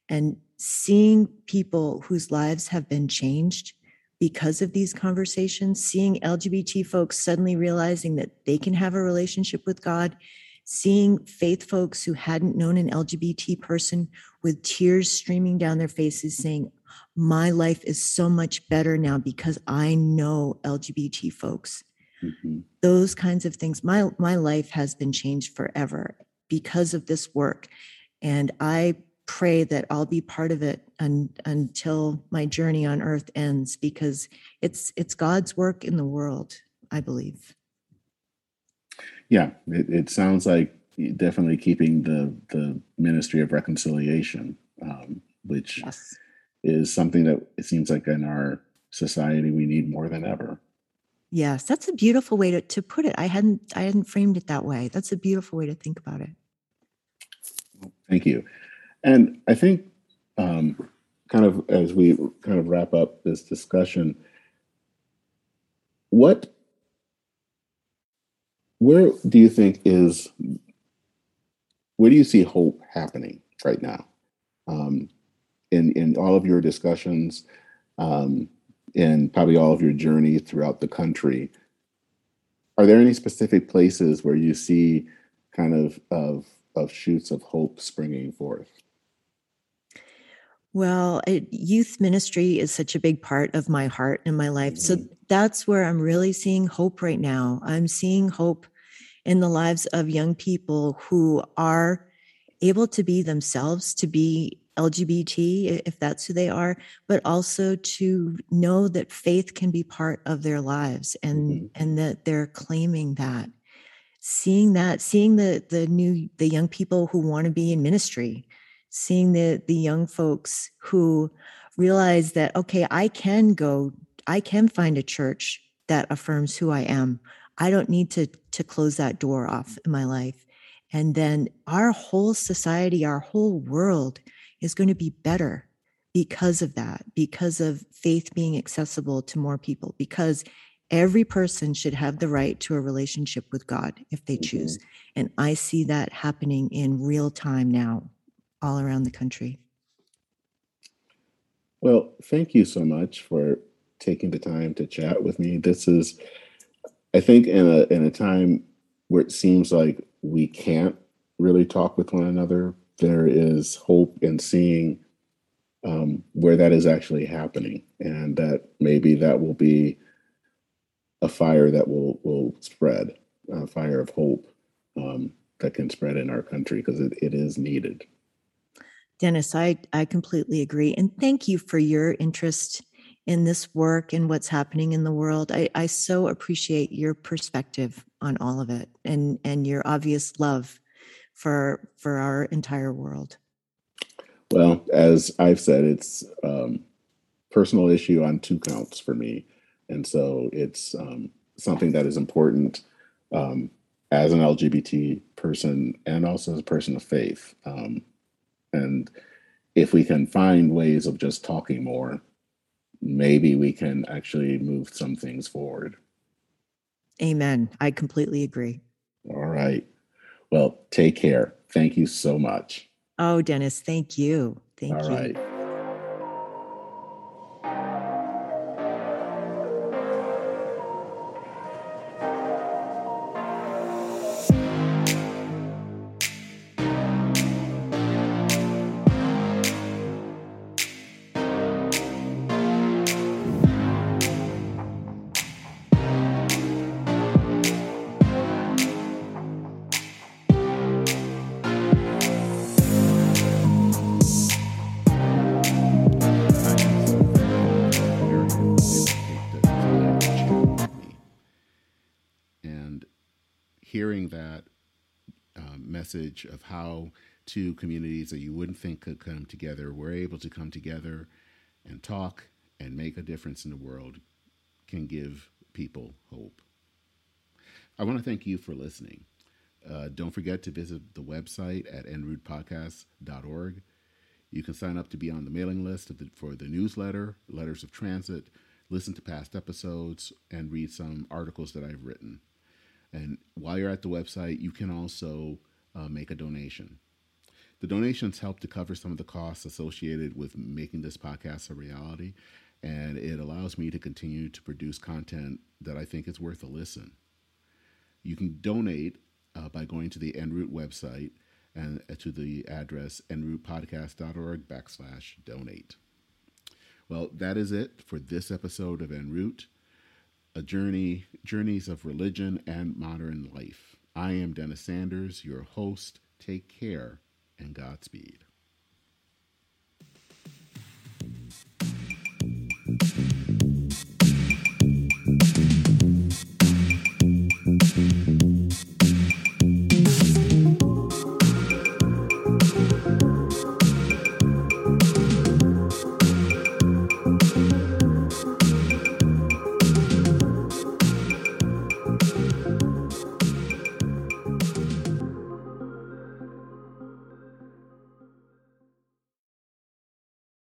And 0.07 0.37
seeing 0.57 1.27
people 1.45 2.01
whose 2.01 2.31
lives 2.31 2.67
have 2.69 2.89
been 2.89 3.07
changed 3.07 3.73
because 4.19 4.61
of 4.61 4.73
these 4.73 4.93
conversations, 4.93 5.83
seeing 5.83 6.19
LGBT 6.19 6.85
folks 6.85 7.23
suddenly 7.23 7.55
realizing 7.55 8.15
that 8.15 8.45
they 8.45 8.57
can 8.57 8.73
have 8.73 8.93
a 8.93 9.01
relationship 9.01 9.65
with 9.65 9.81
God, 9.81 10.17
seeing 10.65 11.19
faith 11.25 11.69
folks 11.69 12.03
who 12.03 12.13
hadn't 12.13 12.57
known 12.57 12.77
an 12.77 12.89
LGBT 12.89 13.59
person 13.61 14.09
with 14.43 14.61
tears 14.61 15.09
streaming 15.09 15.57
down 15.57 15.77
their 15.77 15.87
faces 15.87 16.37
saying, 16.37 16.71
My 17.15 17.49
life 17.51 17.83
is 17.85 18.03
so 18.03 18.29
much 18.29 18.67
better 18.67 18.97
now 18.97 19.17
because 19.17 19.57
I 19.65 19.95
know 19.95 20.59
LGBT 20.63 21.31
folks. 21.31 21.83
Mm-hmm. 22.21 22.59
Those 22.81 23.15
kinds 23.15 23.45
of 23.45 23.55
things. 23.55 23.83
My 23.83 24.09
my 24.17 24.35
life 24.35 24.71
has 24.71 24.93
been 24.93 25.13
changed 25.13 25.55
forever 25.55 26.17
because 26.49 26.93
of 26.93 27.05
this 27.05 27.33
work. 27.33 27.69
And 28.21 28.51
I 28.59 28.95
pray 29.29 29.63
that 29.63 29.85
I'll 29.91 30.07
be 30.07 30.21
part 30.21 30.51
of 30.51 30.63
it 30.63 30.81
un, 30.97 31.29
until 31.45 32.19
my 32.31 32.47
journey 32.47 32.83
on 32.83 32.99
earth 32.99 33.29
ends 33.35 33.77
because 33.77 34.27
it's 34.63 34.91
it's 34.95 35.13
God's 35.13 35.55
work 35.55 35.83
in 35.85 35.97
the 35.97 36.03
world, 36.03 36.55
I 36.89 36.99
believe. 36.99 37.53
Yeah, 39.29 39.51
it, 39.67 39.87
it 39.89 40.09
sounds 40.09 40.47
like 40.47 40.73
definitely 41.15 41.57
keeping 41.57 42.01
the 42.01 42.33
the 42.49 42.81
ministry 42.97 43.39
of 43.41 43.51
reconciliation, 43.51 44.57
um, 44.81 45.21
which 45.45 45.83
yes. 45.85 46.17
is 46.63 46.91
something 46.91 47.23
that 47.25 47.39
it 47.55 47.65
seems 47.65 47.91
like 47.91 48.07
in 48.07 48.23
our 48.23 48.59
society 48.89 49.51
we 49.51 49.67
need 49.67 49.91
more 49.91 50.09
than 50.09 50.25
ever. 50.25 50.59
Yes, 51.29 51.61
that's 51.65 51.87
a 51.87 51.93
beautiful 51.93 52.35
way 52.35 52.49
to, 52.49 52.61
to 52.61 52.81
put 52.81 53.05
it. 53.05 53.13
I 53.15 53.27
hadn't 53.27 53.61
I 53.75 53.81
hadn't 53.81 54.05
framed 54.05 54.37
it 54.37 54.47
that 54.47 54.65
way. 54.65 54.87
That's 54.87 55.11
a 55.11 55.17
beautiful 55.17 55.59
way 55.59 55.67
to 55.67 55.75
think 55.75 55.99
about 55.99 56.21
it. 56.21 56.31
Thank 58.09 58.25
you. 58.25 58.43
And 59.03 59.39
I 59.47 59.55
think, 59.55 59.85
um, 60.37 60.89
kind 61.29 61.45
of 61.45 61.63
as 61.69 61.93
we 61.93 62.17
kind 62.41 62.59
of 62.59 62.67
wrap 62.67 62.93
up 62.93 63.23
this 63.23 63.43
discussion, 63.43 64.15
what, 66.09 66.53
where 68.79 69.11
do 69.27 69.37
you 69.37 69.49
think 69.49 69.81
is, 69.85 70.29
where 71.97 72.09
do 72.09 72.15
you 72.15 72.23
see 72.23 72.43
hope 72.43 72.81
happening 72.91 73.41
right 73.63 73.81
now? 73.81 74.05
Um, 74.67 75.09
in 75.71 75.91
in 75.93 76.17
all 76.17 76.35
of 76.35 76.45
your 76.45 76.61
discussions, 76.61 77.43
um, 77.97 78.49
in 78.95 79.29
probably 79.29 79.57
all 79.57 79.73
of 79.73 79.81
your 79.81 79.93
journey 79.93 80.39
throughout 80.39 80.81
the 80.81 80.87
country, 80.87 81.51
are 82.77 82.85
there 82.85 82.99
any 82.99 83.13
specific 83.13 83.67
places 83.67 84.23
where 84.23 84.35
you 84.35 84.53
see 84.53 85.07
kind 85.55 85.73
of 85.73 85.99
of 86.11 86.47
of 86.75 86.91
shoots 86.91 87.31
of 87.31 87.41
hope 87.41 87.79
springing 87.79 88.31
forth? 88.31 88.78
Well, 90.73 91.21
it, 91.25 91.47
youth 91.51 91.97
ministry 91.99 92.59
is 92.59 92.71
such 92.71 92.95
a 92.95 92.99
big 92.99 93.21
part 93.21 93.55
of 93.55 93.69
my 93.69 93.87
heart 93.87 94.21
and 94.25 94.37
my 94.37 94.49
life. 94.49 94.73
Mm-hmm. 94.73 95.03
So 95.03 95.09
that's 95.27 95.67
where 95.67 95.85
I'm 95.85 95.99
really 95.99 96.33
seeing 96.33 96.67
hope 96.67 97.01
right 97.01 97.19
now. 97.19 97.59
I'm 97.63 97.87
seeing 97.87 98.29
hope 98.29 98.67
in 99.25 99.39
the 99.39 99.49
lives 99.49 99.85
of 99.87 100.09
young 100.09 100.35
people 100.35 100.97
who 101.01 101.43
are 101.57 102.07
able 102.61 102.87
to 102.87 103.03
be 103.03 103.21
themselves, 103.21 103.93
to 103.95 104.07
be 104.07 104.59
LGBT, 104.77 105.81
if 105.85 105.99
that's 105.99 106.25
who 106.25 106.33
they 106.33 106.49
are, 106.49 106.77
but 107.07 107.21
also 107.25 107.75
to 107.75 108.37
know 108.49 108.87
that 108.87 109.11
faith 109.11 109.53
can 109.53 109.71
be 109.71 109.83
part 109.83 110.21
of 110.25 110.41
their 110.41 110.61
lives 110.61 111.17
and 111.21 111.51
mm-hmm. 111.51 111.65
and 111.75 111.97
that 111.97 112.25
they're 112.25 112.47
claiming 112.47 113.15
that. 113.15 113.49
Seeing 114.21 114.73
that, 114.73 115.01
seeing 115.01 115.35
the 115.35 115.63
the 115.69 115.87
new 115.87 116.29
the 116.37 116.47
young 116.47 116.67
people 116.67 117.07
who 117.07 117.19
want 117.19 117.45
to 117.45 117.51
be 117.51 117.73
in 117.73 117.83
ministry, 117.83 118.45
seeing 118.89 119.33
the 119.33 119.61
the 119.67 119.75
young 119.75 120.07
folks 120.07 120.71
who 120.77 121.31
realize 121.77 122.33
that 122.33 122.55
okay, 122.55 122.85
I 122.91 123.07
can 123.07 123.53
go, 123.53 123.91
I 124.27 124.39
can 124.39 124.67
find 124.67 124.97
a 124.97 125.03
church 125.03 125.61
that 125.87 126.07
affirms 126.09 126.57
who 126.57 126.71
I 126.71 126.81
am. 126.81 127.19
I 127.57 127.69
don't 127.69 127.89
need 127.89 128.11
to 128.11 128.27
to 128.51 128.63
close 128.63 128.97
that 128.97 129.19
door 129.19 129.47
off 129.49 129.77
in 129.85 129.91
my 129.91 130.05
life. 130.05 130.45
And 130.91 131.13
then 131.13 131.49
our 131.67 131.91
whole 131.91 132.33
society, 132.33 133.05
our 133.05 133.19
whole 133.19 133.59
world 133.59 134.19
is 134.61 134.73
going 134.73 134.87
to 134.87 134.95
be 134.95 135.11
better 135.11 135.67
because 136.13 136.61
of 136.61 136.75
that, 136.75 137.05
because 137.15 137.61
of 137.61 137.85
faith 137.91 138.33
being 138.33 138.57
accessible 138.57 139.21
to 139.21 139.39
more 139.39 139.57
people, 139.57 139.93
because 139.97 140.43
every 140.91 141.23
person 141.23 141.73
should 141.73 141.93
have 141.93 142.19
the 142.19 142.27
right 142.27 142.59
to 142.59 142.75
a 142.75 142.81
relationship 142.81 143.45
with 143.51 143.67
God 143.67 143.93
if 144.09 144.25
they 144.25 144.37
choose. 144.37 144.77
Mm-hmm. 144.77 144.87
And 145.15 145.29
I 145.37 145.53
see 145.53 145.83
that 145.85 146.11
happening 146.11 146.69
in 146.71 147.03
real 147.03 147.29
time 147.29 147.69
now, 147.69 148.09
all 148.61 148.79
around 148.79 149.03
the 149.03 149.11
country. 149.11 149.59
Well, 151.81 152.13
thank 152.23 152.53
you 152.53 152.65
so 152.65 152.81
much 152.81 153.21
for 153.21 153.57
taking 153.99 154.31
the 154.31 154.39
time 154.39 154.73
to 154.75 154.85
chat 154.85 155.23
with 155.23 155.39
me. 155.39 155.57
This 155.57 155.87
is, 155.87 156.19
I 157.13 157.19
think, 157.19 157.47
in 157.47 157.67
a 157.67 157.83
in 157.93 158.05
a 158.05 158.11
time 158.11 158.63
where 159.07 159.21
it 159.21 159.31
seems 159.31 159.71
like 159.71 160.05
we 160.21 160.47
can't 160.47 160.95
really 161.37 161.65
talk 161.65 161.97
with 161.97 162.13
one 162.13 162.25
another, 162.25 162.73
there 162.97 163.25
is 163.27 163.75
hope 163.75 164.17
in 164.21 164.39
seeing 164.39 164.99
um, 165.85 166.23
where 166.33 166.57
that 166.57 166.73
is 166.73 166.85
actually 166.85 167.25
happening, 167.25 167.83
and 167.99 168.35
that 168.35 168.65
maybe 168.79 169.15
that 169.15 169.39
will 169.39 169.53
be 169.53 169.97
a 171.21 171.29
fire 171.29 171.71
that 171.71 171.87
will 171.87 172.19
will 172.23 172.55
spread, 172.59 173.17
a 173.51 173.67
fire 173.67 174.01
of 174.01 174.09
hope 174.09 174.51
um, 174.97 175.31
that 175.59 175.73
can 175.73 175.89
spread 175.89 176.17
in 176.17 176.29
our 176.29 176.41
country 176.41 176.79
because 176.79 176.99
it, 176.99 177.13
it 177.21 177.33
is 177.33 177.57
needed. 177.57 178.05
Dennis, 179.19 179.53
I, 179.53 179.77
I 179.91 180.05
completely 180.05 180.61
agree. 180.61 180.93
And 180.95 181.11
thank 181.19 181.47
you 181.47 181.57
for 181.57 181.77
your 181.77 182.15
interest 182.19 182.81
in 183.27 183.43
this 183.43 183.73
work 183.75 184.13
and 184.13 184.29
what's 184.29 184.47
happening 184.47 184.93
in 184.93 185.03
the 185.03 185.11
world. 185.11 185.51
I, 185.51 185.69
I 185.75 185.85
so 185.85 186.29
appreciate 186.29 186.91
your 186.91 187.13
perspective 187.13 188.03
on 188.21 188.37
all 188.39 188.59
of 188.59 188.69
it 188.69 188.89
and, 189.05 189.37
and 189.43 189.67
your 189.67 189.83
obvious 189.85 190.39
love 190.39 190.79
for 191.39 191.89
for 191.97 192.17
our 192.17 192.45
entire 192.45 192.91
world. 192.91 193.37
Well, 194.51 194.83
as 194.91 195.33
I've 195.39 195.59
said, 195.59 195.85
it's 195.85 196.23
um, 196.43 196.83
personal 197.51 197.89
issue 197.89 198.23
on 198.23 198.39
two 198.39 198.59
counts 198.59 198.99
for 198.99 199.13
me, 199.13 199.45
and 199.87 200.05
so 200.05 200.49
it's 200.51 200.95
um, 200.95 201.29
something 201.57 201.91
that 201.93 202.05
is 202.05 202.17
important 202.17 202.81
um, 203.33 203.69
as 204.11 204.33
an 204.33 204.39
LGBT 204.39 205.21
person 205.35 205.93
and 206.05 206.25
also 206.25 206.53
as 206.53 206.59
a 206.59 206.63
person 206.63 206.95
of 206.95 207.03
faith. 207.03 207.55
Um, 207.65 208.01
and 208.73 209.09
if 209.75 209.93
we 209.93 210.03
can 210.03 210.27
find 210.27 210.71
ways 210.71 211.07
of 211.07 211.17
just 211.17 211.43
talking 211.43 211.83
more, 211.83 212.21
maybe 213.01 213.55
we 213.55 213.71
can 213.71 214.05
actually 214.07 214.57
move 214.59 214.89
some 214.89 215.15
things 215.15 215.47
forward. 215.47 215.95
Amen. 217.21 217.69
I 217.79 217.91
completely 217.91 218.43
agree. 218.43 218.81
All 219.29 219.45
right. 219.45 219.85
Well, 220.51 220.79
take 220.91 221.15
care. 221.15 221.55
Thank 221.71 221.97
you 221.97 222.07
so 222.07 222.39
much. 222.39 222.89
Oh, 223.17 223.41
Dennis, 223.41 223.81
thank 223.81 224.17
you. 224.17 224.61
Thank 224.77 224.95
All 224.95 225.09
you. 225.09 225.15
All 225.15 225.21
right. 225.21 225.48
Of 266.45 266.63
how 266.63 267.11
two 267.45 267.73
communities 267.73 268.29
that 268.29 268.39
you 268.39 268.53
wouldn't 268.53 268.77
think 268.77 269.01
could 269.01 269.19
come 269.19 269.45
together 269.45 269.91
were 269.91 270.11
able 270.11 270.37
to 270.37 270.49
come 270.49 270.69
together 270.69 271.27
and 271.83 272.03
talk 272.03 272.43
and 272.79 272.95
make 272.95 273.17
a 273.17 273.21
difference 273.21 273.65
in 273.65 273.71
the 273.71 273.77
world 273.77 274.19
can 274.87 275.07
give 275.07 275.49
people 275.73 276.13
hope. 276.33 276.61
I 277.97 278.03
want 278.03 278.17
to 278.17 278.23
thank 278.23 278.45
you 278.45 278.57
for 278.57 278.73
listening. 278.73 279.25
Uh, 279.89 280.09
don't 280.13 280.33
forget 280.33 280.61
to 280.63 280.71
visit 280.71 281.15
the 281.15 281.21
website 281.21 281.85
at 281.93 282.05
enroutepodcast.org. 282.05 283.81
You 284.51 284.63
can 284.63 284.73
sign 284.73 284.97
up 284.97 285.09
to 285.09 285.17
be 285.17 285.29
on 285.29 285.45
the 285.45 285.51
mailing 285.51 285.83
list 285.83 286.15
the, 286.17 286.29
for 286.33 286.55
the 286.55 286.67
newsletter, 286.67 287.35
Letters 287.47 287.83
of 287.83 287.91
Transit, 287.91 288.45
listen 288.89 289.13
to 289.13 289.21
past 289.21 289.55
episodes, 289.55 290.33
and 290.49 290.71
read 290.71 290.91
some 290.91 291.27
articles 291.29 291.71
that 291.73 291.83
I've 291.83 292.03
written. 292.03 292.39
And 293.13 293.37
while 293.55 293.77
you're 293.77 293.89
at 293.89 294.01
the 294.01 294.09
website, 294.09 294.59
you 294.59 294.71
can 294.71 294.89
also 294.89 295.59
uh, 295.99 296.07
make 296.07 296.31
a 296.31 296.35
donation. 296.35 296.99
The 297.81 297.87
donations 297.87 298.39
help 298.39 298.59
to 298.61 298.67
cover 298.67 298.95
some 298.95 299.11
of 299.11 299.17
the 299.17 299.23
costs 299.23 299.65
associated 299.65 300.35
with 300.35 300.57
making 300.57 301.01
this 301.01 301.17
podcast 301.17 301.69
a 301.69 301.73
reality, 301.73 302.33
and 302.83 303.17
it 303.17 303.39
allows 303.39 303.77
me 303.77 303.89
to 303.89 303.99
continue 303.99 304.49
to 304.49 304.61
produce 304.61 304.97
content 304.97 305.59
that 305.81 305.97
I 305.97 306.05
think 306.05 306.27
is 306.27 306.39
worth 306.39 306.63
a 306.63 306.67
listen. 306.67 307.11
You 308.23 308.35
can 308.35 308.57
donate 308.61 309.17
uh, 309.55 309.69
by 309.69 309.85
going 309.85 310.09
to 310.11 310.19
the 310.19 310.33
Enroute 310.33 310.73
website 310.73 311.31
and 311.73 312.01
uh, 312.09 312.15
to 312.19 312.31
the 312.31 312.67
address 312.67 313.21
enroutepodcast.org 313.29 314.67
backslash 314.67 315.43
donate. 315.45 315.95
Well, 317.07 317.29
that 317.33 317.57
is 317.57 317.71
it 317.71 318.01
for 318.05 318.19
this 318.19 318.51
episode 318.51 319.01
of 319.01 319.09
Enroute, 319.09 319.67
a 320.53 320.61
journey, 320.61 321.25
journeys 321.43 321.87
of 321.87 322.05
religion 322.05 322.61
and 322.67 322.97
modern 322.97 323.49
life. 323.53 323.95
I 324.15 324.33
am 324.33 324.53
Dennis 324.53 324.81
Sanders, 324.81 325.45
your 325.45 325.63
host. 325.63 326.19
Take 326.39 326.67
care 326.67 327.21
and 327.57 327.73
Godspeed. 327.73 328.45